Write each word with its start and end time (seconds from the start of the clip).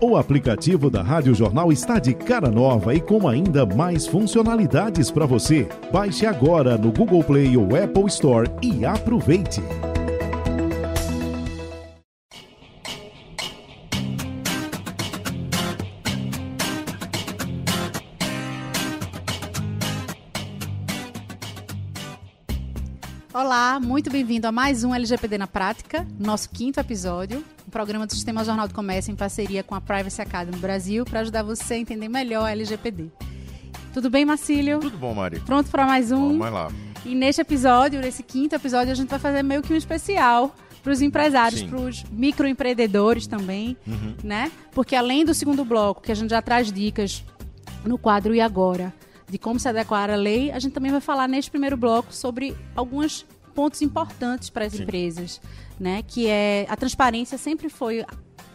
O 0.00 0.16
aplicativo 0.16 0.90
da 0.90 1.02
Rádio 1.02 1.34
Jornal 1.34 1.72
está 1.72 1.98
de 1.98 2.14
cara 2.14 2.50
nova 2.50 2.94
e 2.94 3.00
com 3.00 3.28
ainda 3.28 3.64
mais 3.64 4.06
funcionalidades 4.06 5.10
para 5.10 5.24
você. 5.24 5.68
Baixe 5.92 6.26
agora 6.26 6.76
no 6.76 6.92
Google 6.92 7.22
Play 7.22 7.56
ou 7.56 7.76
Apple 7.76 8.06
Store 8.06 8.50
e 8.60 8.84
aproveite. 8.84 9.62
Olá, 23.74 23.80
muito 23.80 24.08
bem-vindo 24.08 24.46
a 24.46 24.52
mais 24.52 24.84
um 24.84 24.94
LGPD 24.94 25.36
na 25.36 25.48
Prática, 25.48 26.06
nosso 26.16 26.48
quinto 26.48 26.78
episódio, 26.78 27.44
um 27.66 27.70
programa 27.72 28.06
do 28.06 28.14
Sistema 28.14 28.44
Jornal 28.44 28.68
do 28.68 28.74
Comércio 28.74 29.10
em 29.10 29.16
parceria 29.16 29.64
com 29.64 29.74
a 29.74 29.80
Privacy 29.80 30.22
Academy 30.22 30.56
Brasil 30.58 31.04
para 31.04 31.18
ajudar 31.18 31.42
você 31.42 31.74
a 31.74 31.78
entender 31.78 32.08
melhor 32.08 32.44
a 32.44 32.52
LGPD. 32.52 33.10
Tudo 33.92 34.08
bem, 34.08 34.24
Marcílio? 34.24 34.78
Tudo 34.78 34.96
bom, 34.96 35.12
Mari. 35.12 35.40
Pronto 35.40 35.72
para 35.72 35.84
mais 35.86 36.12
um? 36.12 36.38
Vamos 36.38 36.52
lá. 36.52 36.68
E 37.04 37.16
neste 37.16 37.40
episódio, 37.40 38.00
nesse 38.00 38.22
quinto 38.22 38.54
episódio, 38.54 38.92
a 38.92 38.94
gente 38.94 39.08
vai 39.08 39.18
fazer 39.18 39.42
meio 39.42 39.60
que 39.60 39.72
um 39.72 39.76
especial 39.76 40.54
para 40.80 40.92
os 40.92 41.02
empresários, 41.02 41.64
para 41.64 41.80
os 41.80 42.04
microempreendedores 42.12 43.26
também, 43.26 43.76
Uhum. 43.84 44.14
né? 44.22 44.52
Porque 44.70 44.94
além 44.94 45.24
do 45.24 45.34
segundo 45.34 45.64
bloco, 45.64 46.00
que 46.00 46.12
a 46.12 46.14
gente 46.14 46.30
já 46.30 46.40
traz 46.40 46.70
dicas 46.70 47.24
no 47.84 47.98
quadro 47.98 48.36
E 48.36 48.40
Agora, 48.40 48.94
de 49.28 49.36
como 49.36 49.58
se 49.58 49.68
adequar 49.68 50.10
à 50.10 50.14
lei, 50.14 50.52
a 50.52 50.60
gente 50.60 50.74
também 50.74 50.92
vai 50.92 51.00
falar 51.00 51.26
neste 51.26 51.50
primeiro 51.50 51.76
bloco 51.76 52.14
sobre 52.14 52.56
alguns 52.76 53.26
pontos 53.54 53.80
importantes 53.82 54.50
para 54.50 54.64
as 54.66 54.72
Sim. 54.72 54.82
empresas, 54.82 55.40
né? 55.78 56.02
Que 56.06 56.26
é 56.26 56.66
a 56.68 56.76
transparência 56.76 57.38
sempre 57.38 57.68
foi 57.68 58.04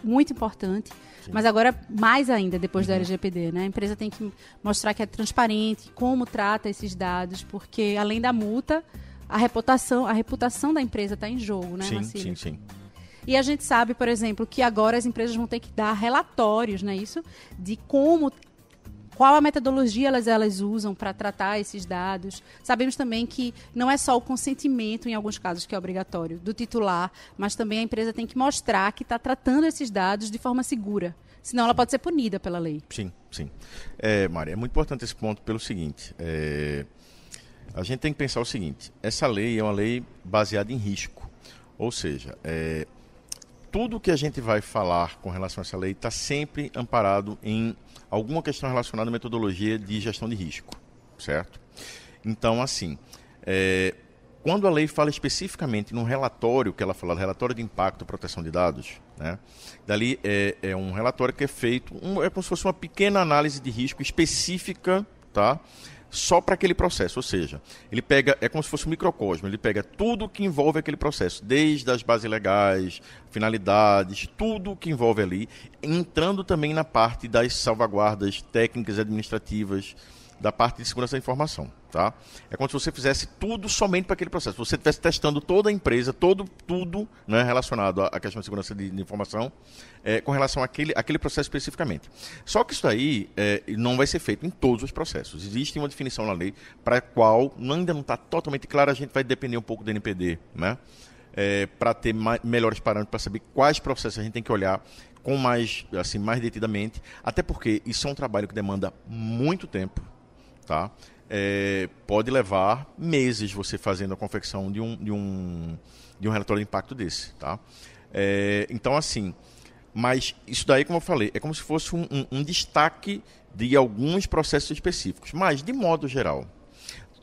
muito 0.03 0.33
importante, 0.33 0.91
mas 1.31 1.45
agora 1.45 1.73
mais 1.89 2.29
ainda 2.29 2.57
depois 2.59 2.87
Uhum. 2.87 2.93
do 2.93 2.95
LGPD, 2.97 3.51
né? 3.51 3.61
A 3.63 3.65
empresa 3.65 3.95
tem 3.95 4.09
que 4.09 4.31
mostrar 4.63 4.93
que 4.93 5.01
é 5.03 5.05
transparente, 5.05 5.91
como 5.93 6.25
trata 6.25 6.69
esses 6.69 6.95
dados, 6.95 7.43
porque 7.43 7.95
além 7.99 8.19
da 8.21 8.31
multa, 8.33 8.83
a 9.27 9.37
reputação, 9.37 10.05
a 10.07 10.13
reputação 10.13 10.73
da 10.73 10.81
empresa 10.81 11.13
está 11.13 11.29
em 11.29 11.37
jogo, 11.37 11.77
né, 11.77 11.85
sim, 11.85 11.95
Marcílio? 11.95 12.35
sim, 12.35 12.51
sim. 12.51 12.59
E 13.27 13.37
a 13.37 13.41
gente 13.43 13.63
sabe, 13.63 13.93
por 13.93 14.07
exemplo, 14.07 14.47
que 14.47 14.61
agora 14.61 14.97
as 14.97 15.05
empresas 15.05 15.35
vão 15.35 15.45
ter 15.45 15.59
que 15.59 15.69
dar 15.71 15.93
relatórios, 15.93 16.81
não 16.81 16.91
é 16.91 16.95
isso? 16.95 17.21
De 17.59 17.75
como 17.87 18.31
qual 19.19 19.35
a 19.35 19.41
metodologia 19.41 20.07
elas, 20.07 20.27
elas 20.27 20.61
usam 20.61 20.95
para 20.95 21.13
tratar 21.13 21.59
esses 21.59 21.85
dados. 21.85 22.41
Sabemos 22.63 22.95
também 22.95 23.25
que 23.25 23.53
não 23.75 23.91
é 23.91 23.97
só 23.97 24.15
o 24.15 24.21
consentimento, 24.21 25.09
em 25.09 25.13
alguns 25.13 25.37
casos, 25.37 25.65
que 25.65 25.75
é 25.75 25.77
obrigatório, 25.77 26.39
do 26.39 26.53
titular, 26.53 27.11
mas 27.37 27.53
também 27.53 27.79
a 27.79 27.81
empresa 27.81 28.13
tem 28.13 28.25
que 28.25 28.37
mostrar 28.37 28.89
que 28.93 29.03
está 29.03 29.19
tratando 29.19 29.65
esses 29.67 29.91
dados 29.91 30.31
de 30.31 30.37
forma 30.37 30.63
segura. 30.63 31.13
Senão 31.43 31.65
ela 31.65 31.75
pode 31.75 31.91
ser 31.91 31.97
punida 31.97 32.39
pela 32.39 32.59
lei. 32.59 32.81
Sim, 32.89 33.11
sim. 33.29 33.51
É, 33.97 34.29
Mari, 34.29 34.51
é 34.51 34.55
muito 34.55 34.71
importante 34.71 35.03
esse 35.03 35.15
ponto 35.17 35.41
pelo 35.41 35.59
seguinte. 35.59 36.15
é, 36.17 36.85
a 37.73 37.83
gente 37.83 37.99
tem 37.99 38.13
que 38.13 38.17
pensar 38.17 38.39
o 38.39 38.45
seguinte: 38.45 38.89
essa 39.03 39.27
lei 39.27 39.59
é 39.59 39.61
uma 39.61 39.73
lei 39.73 40.01
baseada 40.23 40.71
em 40.71 40.77
risco. 40.77 41.29
Ou 41.77 41.91
seja, 41.91 42.37
é, 42.41 42.87
tudo 43.71 43.99
que 43.99 44.11
a 44.11 44.15
gente 44.15 44.41
vai 44.41 44.61
falar 44.61 45.17
com 45.17 45.29
relação 45.29 45.61
a 45.61 45.63
essa 45.63 45.77
lei 45.77 45.91
está 45.91 46.09
sempre 46.11 46.71
amparado 46.75 47.37
em 47.43 47.75
alguma 48.09 48.41
questão 48.41 48.69
relacionada 48.69 49.09
à 49.09 49.11
metodologia 49.11 49.77
de 49.77 49.99
gestão 49.99 50.27
de 50.27 50.35
risco, 50.35 50.75
certo? 51.17 51.59
Então, 52.25 52.61
assim, 52.61 52.97
é, 53.43 53.95
quando 54.43 54.67
a 54.67 54.69
lei 54.71 54.87
fala 54.87 55.09
especificamente 55.09 55.93
num 55.93 56.03
relatório 56.03 56.73
que 56.73 56.81
ela 56.81 56.93
fala, 56.93 57.13
relatório 57.17 57.53
de 57.53 57.61
impacto 57.61 58.05
proteção 58.05 58.41
de 58.41 58.49
dados, 58.51 58.99
né? 59.17 59.37
Dali 59.85 60.19
é, 60.23 60.55
é 60.61 60.75
um 60.75 60.91
relatório 60.91 61.33
que 61.33 61.43
é 61.43 61.47
feito, 61.47 61.93
um- 62.01 62.23
é 62.23 62.29
como 62.29 62.41
se 62.41 62.49
fosse 62.49 62.65
uma 62.65 62.73
pequena 62.73 63.19
análise 63.21 63.59
de 63.61 63.69
risco 63.69 64.01
específica, 64.01 65.05
tá? 65.33 65.59
Só 66.09 66.41
para 66.41 66.55
aquele 66.55 66.73
processo, 66.73 67.19
ou 67.19 67.23
seja, 67.23 67.61
ele 67.91 68.01
pega, 68.01 68.35
é 68.41 68.49
como 68.49 68.63
se 68.63 68.69
fosse 68.69 68.87
um 68.87 68.89
microcosmo, 68.89 69.47
ele 69.47 69.59
pega 69.59 69.83
tudo 69.83 70.27
que 70.27 70.43
envolve 70.43 70.79
aquele 70.79 70.97
processo, 70.97 71.45
desde 71.45 71.91
as 71.91 72.01
bases 72.01 72.29
legais, 72.29 72.99
finalidades, 73.29 74.27
tudo 74.35 74.75
que 74.75 74.89
envolve 74.89 75.21
ali, 75.21 75.49
entrando 75.83 76.43
também 76.43 76.73
na 76.73 76.83
parte 76.83 77.27
das 77.27 77.55
salvaguardas 77.55 78.41
técnicas 78.41 78.97
administrativas, 78.97 79.95
da 80.39 80.51
parte 80.51 80.77
de 80.77 80.85
segurança 80.85 81.13
da 81.13 81.17
informação, 81.17 81.71
tá? 81.91 82.13
É 82.49 82.55
como 82.55 82.69
se 82.69 82.73
você 82.73 82.91
fizesse 82.91 83.27
tudo 83.39 83.67
somente 83.67 84.05
para 84.05 84.13
aquele 84.13 84.29
processo. 84.29 84.57
Você 84.57 84.75
estivesse 84.75 85.01
testando 85.01 85.41
toda 85.41 85.69
a 85.69 85.71
empresa, 85.71 86.13
todo 86.13 86.45
tudo, 86.65 87.07
né, 87.27 87.43
relacionado 87.43 88.03
à 88.03 88.19
questão 88.19 88.39
de 88.39 88.45
segurança 88.45 88.73
de, 88.73 88.89
de 88.89 89.01
informação, 89.01 89.51
é, 90.03 90.21
com 90.21 90.31
relação 90.31 90.63
àquele, 90.63 90.93
àquele 90.95 91.19
processo 91.19 91.41
especificamente. 91.47 92.09
Só 92.45 92.63
que 92.63 92.73
isso 92.73 92.87
aí 92.87 93.29
é, 93.35 93.63
não 93.77 93.97
vai 93.97 94.07
ser 94.07 94.19
feito 94.19 94.45
em 94.45 94.49
todos 94.49 94.83
os 94.83 94.91
processos. 94.91 95.45
Existe 95.45 95.77
uma 95.77 95.87
definição 95.87 96.25
na 96.25 96.33
lei 96.33 96.53
para 96.83 96.97
a 96.97 97.01
qual 97.01 97.53
ainda 97.59 97.93
não 97.93 98.01
está 98.01 98.15
totalmente 98.15 98.67
clara. 98.67 98.91
A 98.91 98.95
gente 98.95 99.11
vai 99.13 99.23
depender 99.23 99.57
um 99.57 99.61
pouco 99.61 99.83
do 99.83 99.91
NPD, 99.91 100.39
né? 100.55 100.77
para 101.77 101.93
ter 101.93 102.13
ma- 102.13 102.39
melhores 102.43 102.79
parâmetros 102.81 103.11
para 103.11 103.19
saber 103.19 103.41
quais 103.53 103.79
processos 103.79 104.19
a 104.19 104.23
gente 104.23 104.33
tem 104.33 104.43
que 104.43 104.51
olhar 104.51 104.83
com 105.23 105.37
mais 105.37 105.85
assim 105.97 106.17
mais 106.17 106.41
detidamente 106.41 107.01
até 107.23 107.41
porque 107.41 107.81
isso 107.85 108.07
é 108.07 108.11
um 108.11 108.15
trabalho 108.15 108.45
que 108.45 108.53
demanda 108.53 108.91
muito 109.07 109.65
tempo 109.67 110.01
tá? 110.69 110.91
É, 111.27 111.89
pode 112.05 112.29
levar 112.29 112.87
meses 112.97 113.51
você 113.51 113.75
fazendo 113.77 114.13
a 114.13 114.17
confecção 114.17 114.71
de 114.71 114.79
um, 114.79 114.95
de 114.95 115.11
um, 115.11 115.75
de 116.19 116.27
um 116.27 116.31
relatório 116.31 116.63
de 116.63 116.67
impacto 116.67 116.93
desse, 116.93 117.33
tá? 117.33 117.59
É, 118.13 118.67
então, 118.69 118.95
assim, 118.95 119.33
mas 119.93 120.35
isso 120.45 120.65
daí, 120.67 120.85
como 120.85 120.97
eu 120.97 121.01
falei, 121.01 121.31
é 121.33 121.39
como 121.39 121.53
se 121.53 121.61
fosse 121.61 121.95
um, 121.95 122.03
um- 122.11 122.25
um 122.31 122.43
destaque 122.43 123.23
de 123.55 123.75
alguns 123.75 124.27
processos 124.27 124.69
específicos. 124.69 125.33
Mas, 125.33 125.63
de 125.63 125.73
modo 125.73 126.07
geral, 126.07 126.45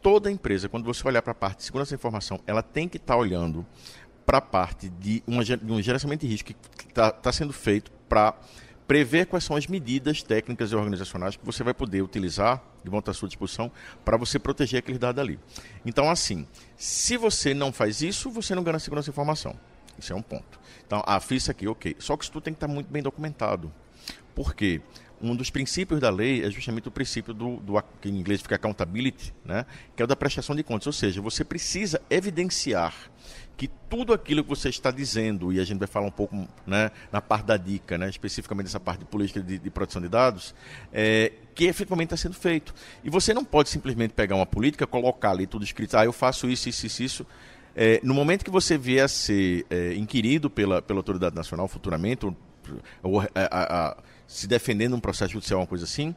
toda 0.02 0.28
empresa, 0.30 0.68
quando 0.68 0.84
você 0.84 1.06
olhar 1.06 1.22
para 1.22 1.30
a 1.32 1.34
parte 1.34 1.58
de 1.58 1.64
segurança 1.64 1.90
da 1.90 1.94
informação, 1.96 2.40
ela 2.48 2.62
tem 2.64 2.88
que 2.88 2.96
estar 2.96 3.16
olhando 3.16 3.64
para 4.24 4.38
a 4.38 4.42
parte 4.42 4.88
de, 4.88 5.22
uma, 5.24 5.44
de 5.44 5.72
um 5.72 5.80
gerenciamento 5.80 6.26
de 6.26 6.32
risco 6.32 6.48
que 6.52 6.54
está 6.88 7.32
sendo 7.32 7.52
feito 7.52 7.92
para 8.08 8.34
prever 8.86 9.26
quais 9.26 9.44
são 9.44 9.56
as 9.56 9.66
medidas 9.66 10.22
técnicas 10.22 10.70
e 10.70 10.76
organizacionais 10.76 11.36
que 11.36 11.44
você 11.44 11.62
vai 11.64 11.74
poder 11.74 12.02
utilizar, 12.02 12.62
de 12.84 12.90
volta 12.90 13.10
à 13.10 13.14
sua 13.14 13.28
disposição, 13.28 13.70
para 14.04 14.16
você 14.16 14.38
proteger 14.38 14.78
aqueles 14.78 14.98
dados 14.98 15.20
ali. 15.20 15.38
Então, 15.84 16.08
assim, 16.08 16.46
se 16.76 17.16
você 17.16 17.52
não 17.52 17.72
faz 17.72 18.00
isso, 18.00 18.30
você 18.30 18.54
não 18.54 18.62
ganha 18.62 18.78
segurança 18.78 19.10
da 19.10 19.14
informação. 19.14 19.56
Isso 19.98 20.12
é 20.12 20.16
um 20.16 20.22
ponto. 20.22 20.60
Então, 20.86 21.02
ah, 21.06 21.18
fiz 21.18 21.42
isso 21.42 21.50
aqui, 21.50 21.66
ok. 21.66 21.96
Só 21.98 22.16
que 22.16 22.24
isso 22.24 22.32
tudo 22.32 22.44
tem 22.44 22.52
que 22.52 22.58
estar 22.58 22.68
muito 22.68 22.88
bem 22.88 23.02
documentado. 23.02 23.72
Por 24.36 24.54
quê? 24.54 24.80
Um 25.20 25.34
dos 25.34 25.48
princípios 25.48 25.98
da 25.98 26.10
lei 26.10 26.44
é 26.44 26.50
justamente 26.50 26.88
o 26.88 26.90
princípio 26.90 27.32
do, 27.32 27.56
do 27.56 27.82
que 28.02 28.08
em 28.10 28.18
inglês 28.18 28.42
fica 28.42 28.54
accountability, 28.56 29.32
né? 29.42 29.64
que 29.96 30.02
é 30.02 30.04
o 30.04 30.06
da 30.06 30.14
prestação 30.14 30.54
de 30.54 30.62
contas. 30.62 30.86
Ou 30.86 30.92
seja, 30.92 31.22
você 31.22 31.42
precisa 31.42 32.00
evidenciar 32.10 32.94
que 33.56 33.66
tudo 33.88 34.12
aquilo 34.12 34.42
que 34.42 34.50
você 34.50 34.68
está 34.68 34.90
dizendo, 34.90 35.50
e 35.50 35.58
a 35.58 35.64
gente 35.64 35.78
vai 35.78 35.88
falar 35.88 36.04
um 36.06 36.10
pouco 36.10 36.46
né, 36.66 36.90
na 37.10 37.22
parte 37.22 37.46
da 37.46 37.56
dica, 37.56 37.96
né, 37.96 38.10
especificamente 38.10 38.66
essa 38.66 38.78
parte 38.78 38.98
de 39.00 39.04
política 39.06 39.40
de, 39.40 39.58
de 39.58 39.70
proteção 39.70 40.02
de 40.02 40.08
dados, 40.08 40.54
é, 40.92 41.32
que 41.54 41.64
efetivamente 41.64 42.08
está 42.12 42.18
sendo 42.18 42.34
feito. 42.34 42.74
E 43.02 43.08
você 43.08 43.32
não 43.32 43.42
pode 43.42 43.70
simplesmente 43.70 44.12
pegar 44.12 44.36
uma 44.36 44.44
política, 44.44 44.86
colocar 44.86 45.30
ali 45.30 45.46
tudo 45.46 45.64
escrito, 45.64 45.96
ah, 45.96 46.04
eu 46.04 46.12
faço 46.12 46.50
isso, 46.50 46.68
isso, 46.68 46.84
isso, 46.86 47.02
isso. 47.02 47.26
É, 47.74 47.98
no 48.02 48.12
momento 48.12 48.44
que 48.44 48.50
você 48.50 48.76
vier 48.76 49.06
a 49.06 49.08
ser 49.08 49.64
é, 49.70 49.94
inquirido 49.94 50.50
pela, 50.50 50.82
pela 50.82 50.98
autoridade 50.98 51.34
nacional 51.34 51.66
futuramente, 51.66 52.26
ou, 52.26 52.36
ou 53.02 53.20
a- 53.22 53.28
a- 53.34 53.88
a- 53.88 53.96
se 54.26 54.46
defendendo 54.46 54.96
um 54.96 55.00
processo 55.00 55.32
judicial, 55.32 55.60
uma 55.60 55.66
coisa 55.66 55.84
assim, 55.84 56.14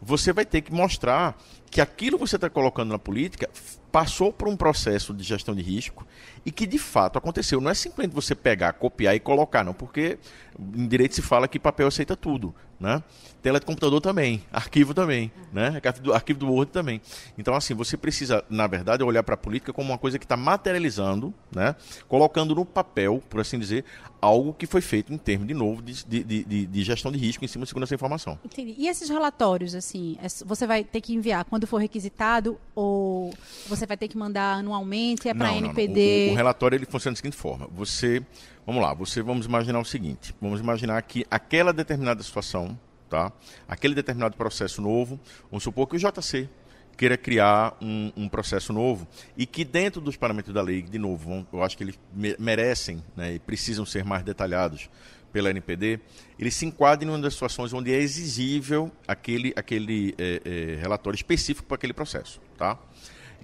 você 0.00 0.32
vai 0.32 0.44
ter 0.44 0.62
que 0.62 0.72
mostrar 0.72 1.36
que 1.70 1.80
aquilo 1.80 2.18
que 2.18 2.26
você 2.26 2.36
está 2.36 2.50
colocando 2.50 2.90
na 2.90 2.98
política 2.98 3.48
passou 3.92 4.32
por 4.32 4.48
um 4.48 4.56
processo 4.56 5.12
de 5.12 5.22
gestão 5.22 5.54
de 5.54 5.60
risco 5.62 6.06
e 6.44 6.50
que 6.50 6.66
de 6.66 6.78
fato 6.78 7.18
aconteceu. 7.18 7.60
Não 7.60 7.70
é 7.70 7.74
simplesmente 7.74 8.14
você 8.14 8.34
pegar, 8.34 8.72
copiar 8.72 9.14
e 9.14 9.20
colocar, 9.20 9.62
não, 9.62 9.74
porque 9.74 10.18
em 10.58 10.88
direito 10.88 11.14
se 11.14 11.22
fala 11.22 11.46
que 11.46 11.58
papel 11.58 11.86
aceita 11.86 12.16
tudo, 12.16 12.54
né? 12.80 13.02
Tela 13.42 13.60
computador 13.60 14.00
também, 14.00 14.42
arquivo 14.52 14.94
também, 14.94 15.30
né? 15.52 15.80
Arquivo 15.84 16.00
do, 16.04 16.12
arquivo 16.14 16.38
do 16.38 16.50
Word 16.50 16.70
também. 16.72 17.00
Então, 17.36 17.54
assim, 17.54 17.74
você 17.74 17.96
precisa, 17.96 18.44
na 18.48 18.66
verdade, 18.66 19.02
olhar 19.02 19.22
para 19.22 19.34
a 19.34 19.38
política 19.38 19.72
como 19.72 19.90
uma 19.90 19.98
coisa 19.98 20.18
que 20.18 20.24
está 20.24 20.36
materializando, 20.36 21.34
né? 21.54 21.74
Colocando 22.08 22.54
no 22.54 22.64
papel, 22.64 23.22
por 23.28 23.40
assim 23.40 23.58
dizer, 23.58 23.84
algo 24.20 24.54
que 24.54 24.66
foi 24.66 24.80
feito 24.80 25.12
em 25.12 25.18
termos, 25.18 25.48
de 25.48 25.54
novo, 25.54 25.82
de, 25.82 26.04
de, 26.04 26.22
de, 26.44 26.66
de 26.66 26.84
gestão 26.84 27.10
de 27.10 27.18
risco 27.18 27.44
em 27.44 27.48
cima 27.48 27.64
de 27.64 27.68
segurança 27.68 27.90
da 27.90 27.96
informação. 27.96 28.38
Entendi. 28.44 28.74
E 28.78 28.86
esses 28.88 29.08
relatórios, 29.08 29.74
assim, 29.74 30.16
é- 30.22 30.28
você 30.44 30.66
vai 30.66 30.84
ter 30.84 31.00
que 31.00 31.12
enviar 31.14 31.44
quando 31.44 31.66
for 31.66 31.78
requisitado 31.78 32.58
ou 32.74 33.34
você 33.68 33.81
vai 33.86 33.96
ter 33.96 34.08
que 34.08 34.16
mandar 34.16 34.54
anualmente? 34.58 35.28
É 35.28 35.34
para 35.34 35.48
Não, 35.48 35.60
não. 35.60 35.66
NPD? 35.66 36.28
O, 36.30 36.32
o 36.32 36.36
relatório 36.36 36.76
ele 36.76 36.86
funciona 36.86 37.12
da 37.14 37.16
seguinte 37.16 37.36
forma: 37.36 37.68
você, 37.72 38.22
vamos 38.66 38.82
lá, 38.82 38.92
você 38.94 39.22
vamos 39.22 39.46
imaginar 39.46 39.78
o 39.80 39.84
seguinte: 39.84 40.34
vamos 40.40 40.60
imaginar 40.60 41.00
que 41.02 41.24
aquela 41.30 41.72
determinada 41.72 42.22
situação, 42.22 42.78
tá? 43.08 43.32
Aquele 43.68 43.94
determinado 43.94 44.36
processo 44.36 44.80
novo, 44.82 45.18
vamos 45.50 45.62
supor 45.62 45.86
que 45.86 45.96
o 45.96 45.98
JC 45.98 46.48
queira 46.96 47.16
criar 47.16 47.74
um, 47.80 48.12
um 48.16 48.28
processo 48.28 48.72
novo 48.72 49.08
e 49.36 49.46
que 49.46 49.64
dentro 49.64 50.00
dos 50.00 50.14
parâmetros 50.16 50.54
da 50.54 50.60
lei, 50.60 50.82
de 50.82 50.98
novo, 50.98 51.28
vão- 51.30 51.46
eu 51.52 51.62
acho 51.62 51.76
que 51.76 51.82
eles 51.84 51.98
me- 52.14 52.36
merecem 52.38 53.02
né, 53.16 53.34
e 53.34 53.38
precisam 53.38 53.86
ser 53.86 54.04
mais 54.04 54.22
detalhados 54.22 54.90
pela 55.32 55.48
NPD, 55.48 55.98
ele 56.38 56.50
se 56.50 56.66
enquadra 56.66 57.06
em 57.06 57.08
uma 57.08 57.18
das 57.18 57.32
situações 57.32 57.72
onde 57.72 57.90
é 57.90 57.96
exigível 57.96 58.92
aquele, 59.08 59.54
aquele 59.56 60.14
é, 60.18 60.42
é, 60.44 60.80
relatório 60.82 61.16
específico 61.16 61.66
para 61.66 61.76
aquele 61.76 61.94
processo. 61.94 62.38
Tá? 62.58 62.78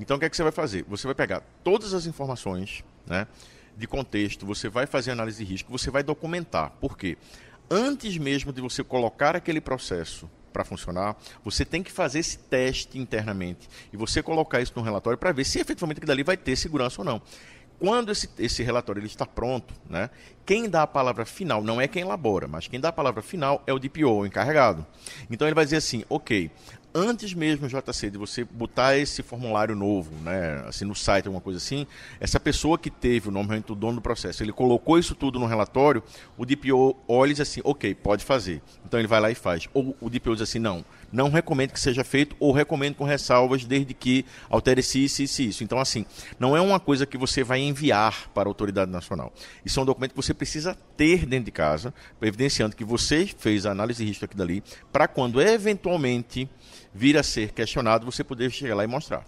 Então, 0.01 0.17
o 0.17 0.21
que, 0.21 0.27
é 0.27 0.31
que 0.31 0.37
você 0.37 0.43
vai 0.43 0.53
fazer? 0.53 0.85
Você 0.89 1.07
vai 1.07 1.15
pegar 1.15 1.43
todas 1.63 1.93
as 1.95 2.07
informações 2.07 2.85
né, 3.07 3.27
de 3.77 3.87
contexto, 3.87 4.47
você 4.47 4.69
vai 4.69 4.87
fazer 4.87 5.11
análise 5.11 5.45
de 5.45 5.51
risco, 5.51 5.71
você 5.71 5.91
vai 5.91 6.03
documentar. 6.03 6.71
Por 6.81 6.97
quê? 6.97 7.17
Antes 7.71 8.17
mesmo 8.17 8.53
de 8.53 8.61
você 8.61 8.83
colocar 8.83 9.37
aquele 9.37 9.61
processo 9.61 10.29
para 10.53 10.65
funcionar, 10.65 11.17
você 11.45 11.65
tem 11.65 11.83
que 11.83 11.93
fazer 11.93 12.21
esse 12.21 12.39
teste 12.39 12.99
internamente 12.99 13.69
e 13.93 13.97
você 13.97 14.23
colocar 14.23 14.61
isso 14.61 14.73
no 14.75 14.83
relatório 14.83 15.19
para 15.19 15.33
ver 15.33 15.45
se 15.45 15.61
efetivamente 15.61 15.99
aquilo 15.99 16.09
dali 16.09 16.23
vai 16.23 16.37
ter 16.37 16.57
segurança 16.57 17.01
ou 17.01 17.05
não. 17.05 17.23
Quando 17.79 18.11
esse, 18.11 18.29
esse 18.41 18.63
relatório 18.65 18.99
ele 18.99 19.07
está 19.07 19.25
pronto, 19.25 19.73
né, 19.89 20.11
quem 20.45 20.69
dá 20.69 20.83
a 20.83 20.87
palavra 20.87 21.25
final 21.25 21.63
não 21.63 21.81
é 21.81 21.87
quem 21.87 22.03
elabora, 22.03 22.49
mas 22.49 22.67
quem 22.67 22.81
dá 22.81 22.89
a 22.89 22.93
palavra 22.93 23.23
final 23.23 23.63
é 23.69 23.73
o 23.73 23.79
DPO, 23.79 24.09
o 24.09 24.27
encarregado. 24.27 24.85
Então 25.31 25.47
ele 25.47 25.55
vai 25.55 25.65
dizer 25.65 25.77
assim, 25.77 26.05
ok, 26.09 26.51
antes 26.95 27.35
mesmo, 27.35 27.69
JC, 27.69 28.11
de 28.11 28.19
você 28.19 28.45
botar 28.45 28.97
esse 28.97 29.23
formulário 29.23 29.75
novo, 29.75 30.13
né, 30.23 30.65
assim, 30.67 30.85
no 30.85 30.95
site, 30.95 31.27
alguma 31.27 31.41
coisa 31.41 31.59
assim, 31.59 31.87
essa 32.21 32.41
pessoa 32.41 32.79
que 32.79 32.91
teve 32.91 33.29
o 33.29 33.31
nome 33.31 33.61
do 33.61 33.75
dono 33.75 33.97
do 33.97 34.01
processo, 34.01 34.43
ele 34.43 34.53
colocou 34.53 34.99
isso 34.99 35.15
tudo 35.15 35.39
no 35.39 35.47
relatório, 35.47 36.03
o 36.37 36.45
DPO 36.45 36.97
olha 37.07 37.31
e 37.31 37.35
diz 37.35 37.41
assim, 37.41 37.61
ok, 37.65 37.95
pode 37.95 38.25
fazer. 38.25 38.63
Então 38.85 38.99
ele 38.99 39.09
vai 39.09 39.21
lá 39.21 39.31
e 39.31 39.35
faz. 39.35 39.69
Ou 39.75 39.97
o 40.01 40.11
DPO 40.11 40.35
diz 40.35 40.43
assim, 40.43 40.59
não, 40.59 40.85
não 41.13 41.31
recomendo 41.31 41.73
que 41.73 41.81
seja 41.81 42.05
feito, 42.05 42.37
ou 42.39 42.53
recomendo 42.53 42.95
com 42.95 43.05
ressalvas, 43.05 43.65
desde 43.65 43.95
que 43.95 44.25
altere-se 44.49 45.05
isso, 45.05 45.23
isso 45.23 45.43
e 45.43 45.49
isso. 45.49 45.65
Então, 45.65 45.79
assim, 45.79 46.05
não 46.39 46.57
é 46.57 46.61
uma 46.61 46.79
coisa 46.79 47.07
que 47.07 47.17
você 47.17 47.43
vai 47.43 47.61
enviar 47.61 48.31
para 48.35 48.49
a 48.49 48.51
autoridade 48.51 48.91
nacional. 48.91 49.33
Isso 49.65 49.79
é 49.81 49.83
um 49.83 49.87
documento 49.87 50.11
que 50.11 50.17
você 50.17 50.35
precisa 50.35 50.77
ter 50.97 51.27
dentro 51.27 51.47
de 51.47 51.53
casa, 51.53 51.95
evidenciando 52.21 52.77
que 52.77 52.85
você 52.85 53.27
fez 53.39 53.67
a 53.67 53.71
análise 53.71 54.03
de 54.03 54.09
risco 54.09 54.25
aqui 54.25 54.37
dali, 54.37 54.63
para 54.93 55.09
quando 55.09 55.41
eventualmente 55.41 56.49
vir 56.93 57.17
a 57.17 57.23
ser 57.23 57.53
questionado, 57.53 58.05
você 58.05 58.25
poder 58.25 58.51
chegar 58.51 58.75
lá 58.75 58.85
e 58.85 58.87
mostrar. 58.87 59.25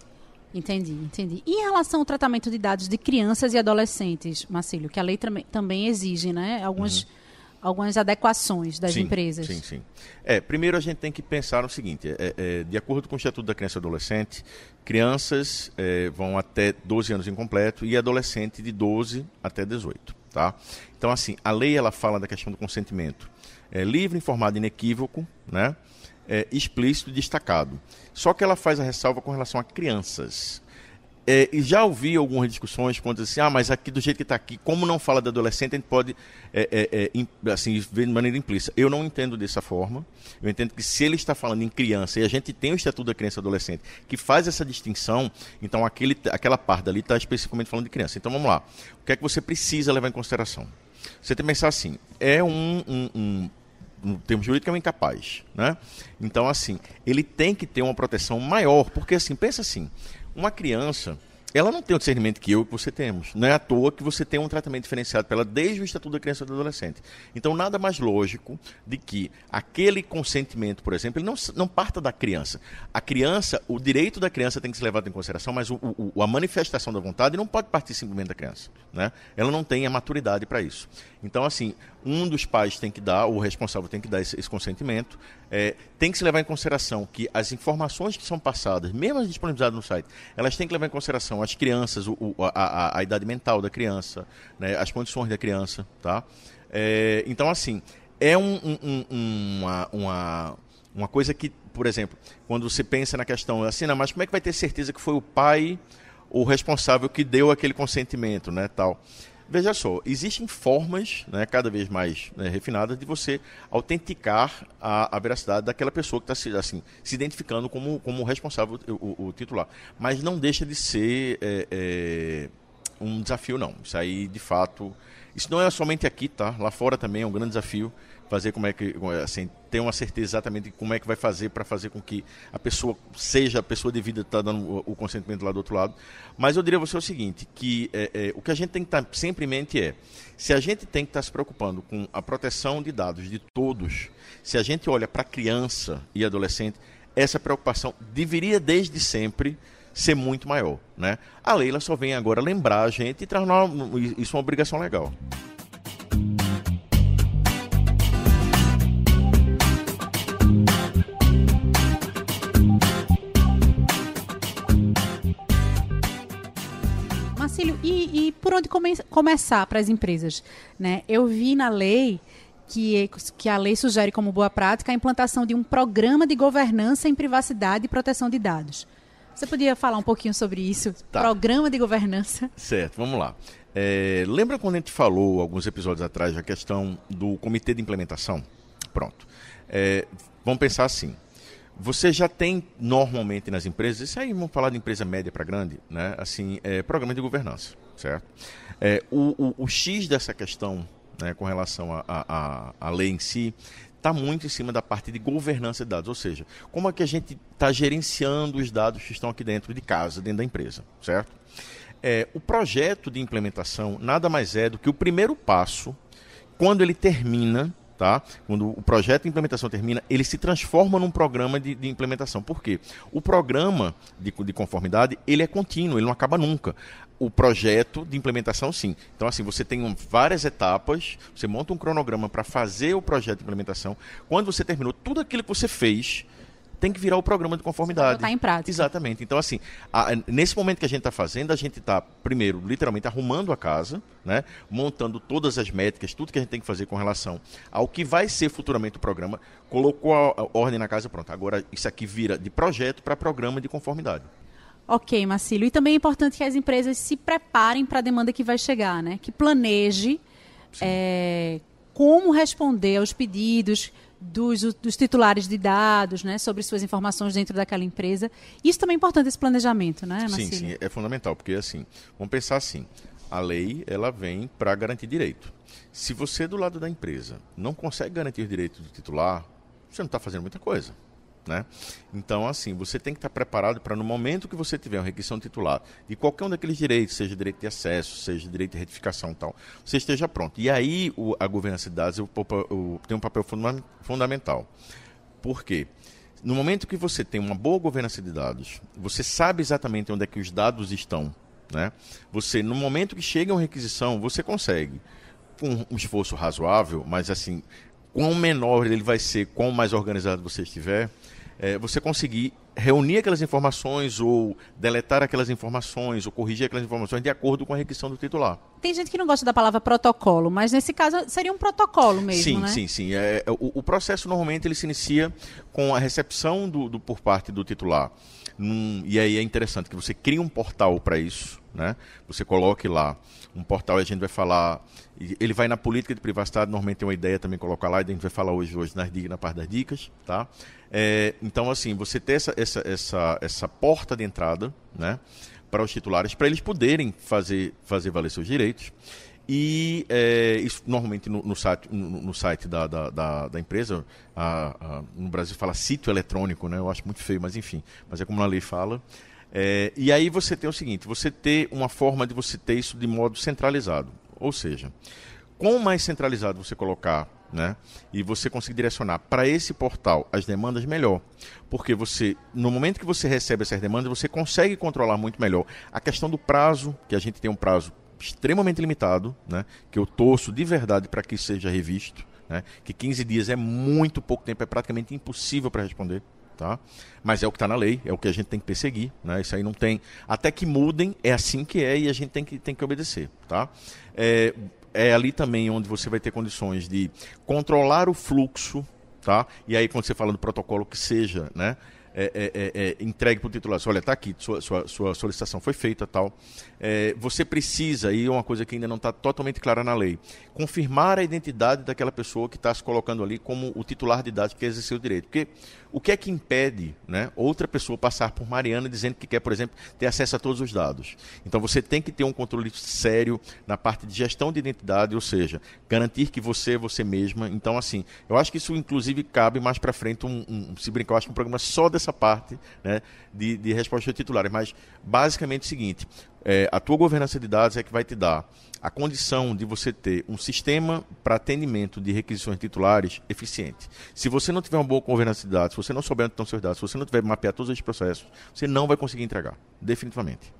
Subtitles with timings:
[0.53, 1.41] Entendi, entendi.
[1.45, 5.17] E em relação ao tratamento de dados de crianças e adolescentes, Marcílio, que a lei
[5.49, 6.61] também exige, né?
[6.63, 7.09] Algumas, uhum.
[7.61, 9.47] Algumas adequações das sim, empresas.
[9.47, 9.81] Sim, sim.
[10.23, 13.17] É, primeiro a gente tem que pensar no seguinte: é, é, de acordo com o
[13.17, 14.43] Estatuto da Criança e Adolescente,
[14.83, 20.15] crianças é, vão até 12 anos incompleto e adolescente de 12 até 18.
[20.31, 20.55] Tá?
[20.97, 23.29] Então, assim, a lei ela fala da questão do consentimento
[23.69, 25.75] é, livre, informado inequívoco, né?
[26.31, 27.79] é, explícito e destacado.
[28.13, 30.61] Só que ela faz a ressalva com relação a crianças.
[31.25, 34.33] É, e já ouvi algumas discussões quando assim, ah, mas aqui do jeito que está
[34.33, 36.15] aqui, como não fala de adolescente, a gente pode
[36.51, 38.73] é, é, é assim, ver de maneira implícita.
[38.75, 40.03] Eu não entendo dessa forma.
[40.41, 43.05] Eu entendo que se ele está falando em criança e a gente tem o Estatuto
[43.05, 45.31] da Criança e Adolescente que faz essa distinção,
[45.61, 48.17] então aquele, aquela parte ali está especificamente falando de criança.
[48.17, 48.63] Então vamos lá.
[49.01, 50.67] O que é que você precisa levar em consideração?
[51.21, 53.49] Você tem que pensar assim: é um, um, um
[54.03, 55.43] no termo jurídico, é um incapaz.
[55.53, 55.77] Né?
[56.19, 59.89] Então, assim, ele tem que ter uma proteção maior, porque, assim, pensa assim,
[60.35, 61.17] uma criança,
[61.53, 63.33] ela não tem o discernimento que eu e você temos.
[63.35, 66.13] Não é à toa que você tem um tratamento diferenciado para ela desde o Estatuto
[66.13, 67.01] da Criança e do Adolescente.
[67.35, 68.57] Então, nada mais lógico
[68.87, 72.61] de que aquele consentimento, por exemplo, ele não, não parta da criança.
[72.93, 76.23] A criança, o direito da criança tem que ser levado em consideração, mas o, o,
[76.23, 78.69] a manifestação da vontade não pode partir simplesmente da criança.
[78.93, 79.11] Né?
[79.35, 80.87] Ela não tem a maturidade para isso.
[81.23, 81.75] Então, assim,
[82.05, 85.19] um dos pais tem que dar, o responsável tem que dar esse, esse consentimento.
[85.49, 89.27] É, tem que se levar em consideração que as informações que são passadas, mesmo as
[89.27, 93.03] disponibilizadas no site, elas têm que levar em consideração as crianças, o, a, a, a,
[93.03, 94.27] idade mental da criança,
[94.59, 95.85] né, as condições da criança.
[96.01, 96.23] Tá?
[96.69, 97.81] É, então, assim,
[98.19, 100.57] é um, um, um, uma, uma,
[100.95, 104.25] uma coisa que, por exemplo, quando você pensa na questão assim, não, mas como é
[104.25, 105.77] que vai ter certeza que foi o pai
[106.31, 108.99] o responsável que deu aquele consentimento, né, tal.
[109.51, 113.37] Veja só, existem formas, né, cada vez mais né, refinadas, de você
[113.69, 118.79] autenticar a, a veracidade daquela pessoa que está se, assim, se identificando como, como responsável,
[118.87, 119.67] o, o titular.
[119.99, 122.49] Mas não deixa de ser é, é,
[123.01, 123.75] um desafio, não.
[123.83, 124.95] Isso aí, de fato,
[125.35, 126.55] isso não é somente aqui, tá?
[126.57, 127.91] Lá fora também é um grande desafio
[128.31, 131.49] fazer como é que assim ter uma certeza exatamente de como é que vai fazer
[131.49, 132.23] para fazer com que
[132.53, 135.93] a pessoa seja a pessoa devida estar tá dando o, consentimento lá do outro lado.
[136.37, 138.83] Mas eu diria a você o seguinte que é, é, o que a gente tem
[138.83, 139.95] que estar tá sempre em mente é
[140.37, 143.37] se a gente tem que estar tá se preocupando com a proteção de dados de
[143.53, 144.07] todos
[144.41, 146.79] se a gente olha para criança e adolescente
[147.13, 149.57] essa preocupação deveria desde sempre
[149.93, 151.17] ser muito maior né?
[151.43, 153.69] A lei só vem agora lembrar a gente e tornar
[154.17, 155.11] isso uma obrigação legal
[168.31, 170.43] por onde come, começar para as empresas?
[170.79, 171.03] Né?
[171.07, 172.19] Eu vi na lei
[172.67, 177.09] que, que a lei sugere como boa prática a implantação de um programa de governança
[177.09, 178.87] em privacidade e proteção de dados.
[179.35, 180.93] Você podia falar um pouquinho sobre isso?
[181.11, 181.21] Tá.
[181.21, 182.49] Programa de governança.
[182.55, 183.35] Certo, vamos lá.
[183.73, 188.43] É, lembra quando a gente falou alguns episódios atrás a questão do comitê de implementação?
[188.93, 189.25] Pronto.
[189.67, 190.05] É,
[190.43, 191.15] vamos pensar assim.
[191.79, 195.79] Você já tem normalmente nas empresas, isso aí vamos falar de empresa média para grande,
[195.89, 196.13] né?
[196.17, 198.25] Assim, é, programa de governança, certo?
[198.79, 200.87] É, o, o, o, X dessa questão,
[201.21, 203.53] né, com relação à lei em si,
[203.97, 207.03] está muito em cima da parte de governança de dados, ou seja, como é que
[207.03, 210.83] a gente está gerenciando os dados que estão aqui dentro de casa, dentro da empresa,
[211.01, 211.31] certo?
[212.01, 215.95] É, o projeto de implementação nada mais é do que o primeiro passo,
[216.57, 218.19] quando ele termina, tá?
[218.47, 222.41] Quando o projeto de implementação termina, ele se transforma num programa de, de implementação.
[222.41, 222.79] Por quê?
[223.11, 226.75] O programa de, de conformidade, ele é contínuo, ele não acaba nunca
[227.19, 228.95] o projeto de implementação, sim.
[229.15, 233.43] Então, assim, você tem várias etapas, você monta um cronograma para fazer o projeto de
[233.43, 233.95] implementação.
[234.27, 236.25] Quando você terminou tudo aquilo que você fez,
[236.81, 238.15] tem que virar o programa de conformidade.
[238.15, 238.71] Está em prática.
[238.71, 239.23] Exatamente.
[239.23, 239.59] Então, assim,
[239.93, 243.57] a, nesse momento que a gente está fazendo, a gente está, primeiro, literalmente arrumando a
[243.57, 244.43] casa, né?
[244.69, 247.39] montando todas as métricas, tudo que a gente tem que fazer com relação
[247.71, 251.31] ao que vai ser futuramente o programa, colocou a, a ordem na casa, pronto.
[251.31, 254.23] Agora, isso aqui vira de projeto para programa de conformidade.
[254.87, 255.67] Ok, Marcílio.
[255.67, 259.03] E também é importante que as empresas se preparem para a demanda que vai chegar,
[259.03, 259.19] né?
[259.21, 260.19] Que planeje
[260.81, 261.61] é,
[261.93, 266.37] como responder aos pedidos dos, dos, titulares de dados, né?
[266.37, 268.29] Sobre suas informações dentro daquela empresa.
[268.63, 270.53] Isso também é importante, esse planejamento, né, Marcílio?
[270.53, 271.85] Sim, sim, é fundamental, porque assim,
[272.17, 272.85] vamos pensar assim,
[273.29, 275.51] a lei, ela vem para garantir direito.
[275.91, 279.43] Se você, do lado da empresa, não consegue garantir o direito do titular,
[279.89, 280.93] você não está fazendo muita coisa.
[281.47, 281.65] Né?
[282.13, 285.39] Então, assim, você tem que estar preparado para, no momento que você tiver uma requisição
[285.39, 289.55] titular de qualquer um daqueles direitos, seja direito de acesso, seja direito de retificação tal,
[289.83, 290.61] você esteja pronto.
[290.61, 292.17] E aí o, a governança de dados
[293.07, 294.67] tem um papel funda fundamental.
[295.41, 295.87] Por quê?
[296.43, 300.27] No momento que você tem uma boa governança de dados, você sabe exatamente onde é
[300.27, 301.33] que os dados estão.
[301.73, 301.91] Né?
[302.31, 305.01] Você, no momento que chega uma requisição, você consegue,
[305.59, 307.63] com um esforço razoável, mas assim,
[308.13, 311.09] quão menor ele vai ser, quão mais organizado você estiver,
[311.61, 317.29] é, você conseguir reunir aquelas informações ou deletar aquelas informações ou corrigir aquelas informações de
[317.29, 318.57] acordo com a requisição do titular.
[318.81, 322.43] Tem gente que não gosta da palavra protocolo, mas nesse caso seria um protocolo mesmo,
[322.43, 322.67] sim, né?
[322.67, 325.31] Sim, sim, é, é, o, o, processo normalmente ele se inicia
[325.71, 328.11] com a recepção do, do por parte do titular.
[328.57, 331.95] Num, e aí é interessante que você crie um portal para isso, né?
[332.27, 333.15] Você coloque lá
[333.55, 334.83] um portal e a gente vai falar.
[335.39, 338.07] Ele vai na política de privacidade, normalmente tem uma ideia também colocar lá, e a
[338.07, 340.47] gente vai falar hoje, hoje nas, na parte das dicas, tá?
[340.91, 345.19] É, então, assim, você ter essa, essa, essa, essa porta de entrada, né?
[345.69, 348.91] Para os titulares, para eles poderem fazer, fazer valer seus direitos.
[349.47, 354.05] E é, isso normalmente no, no site, no, no site da, da, da, da empresa,
[354.35, 356.77] a, a, no Brasil fala sítio eletrônico, né?
[356.77, 359.01] Eu acho muito feio, mas enfim, mas é como a lei fala.
[359.51, 362.97] É, e aí você tem o seguinte, você ter uma forma de você ter isso
[362.97, 364.11] de modo centralizado.
[364.39, 364.91] Ou seja,
[365.57, 367.75] quanto mais centralizado você colocar, né,
[368.13, 371.21] e você conseguir direcionar para esse portal as demandas, melhor.
[371.69, 375.99] Porque você, no momento que você recebe essas demandas, você consegue controlar muito melhor a
[375.99, 380.51] questão do prazo, que a gente tem um prazo extremamente limitado, né, que eu torço
[380.51, 384.65] de verdade para que seja revisto, né, que 15 dias é muito pouco tempo, é
[384.65, 386.23] praticamente impossível para responder.
[386.61, 386.77] Tá?
[387.23, 389.11] Mas é o que está na lei, é o que a gente tem que perseguir,
[389.23, 389.41] né?
[389.41, 389.99] Isso aí não tem.
[390.27, 393.31] Até que mudem, é assim que é e a gente tem que, tem que obedecer,
[393.47, 393.67] tá?
[394.15, 394.53] É,
[394.93, 397.09] é ali também onde você vai ter condições de
[397.47, 398.85] controlar o fluxo,
[399.23, 399.47] tá?
[399.67, 401.77] E aí quando você fala do protocolo que seja, né?
[402.13, 405.61] É, é, é, é entregue para o titular, olha, está aqui, sua, sua, sua, solicitação
[405.61, 406.37] foi feita, tal.
[406.77, 410.19] É, você precisa, e é uma coisa que ainda não está totalmente clara na lei,
[410.53, 414.53] confirmar a identidade daquela pessoa que está se colocando ali como o titular de dados
[414.53, 415.23] que exerceu o direito.
[415.25, 415.47] Porque
[415.91, 419.51] o que é que impede né, outra pessoa passar por Mariana dizendo que quer, por
[419.51, 421.15] exemplo, ter acesso a todos os dados?
[421.45, 425.21] Então você tem que ter um controle sério na parte de gestão de identidade, ou
[425.21, 427.49] seja, garantir que você é você mesma.
[427.49, 431.13] Então, assim, eu acho que isso inclusive cabe mais para frente, um, um, se brincar,
[431.13, 433.01] eu acho que um programa só dessa parte né,
[433.33, 434.51] de, de resposta titulares.
[434.51, 436.07] Mas basicamente é o seguinte:
[436.43, 438.49] é, a tua governança de dados é que vai te dar
[438.81, 443.87] a condição de você ter um sistema para atendimento de requisições titulares eficiente.
[444.15, 446.45] Se você não tiver uma boa governança de dados, se você não souber onde estão
[446.45, 449.55] seus dados, se você não tiver mapear todos os processos, você não vai conseguir entregar,
[449.79, 450.51] definitivamente.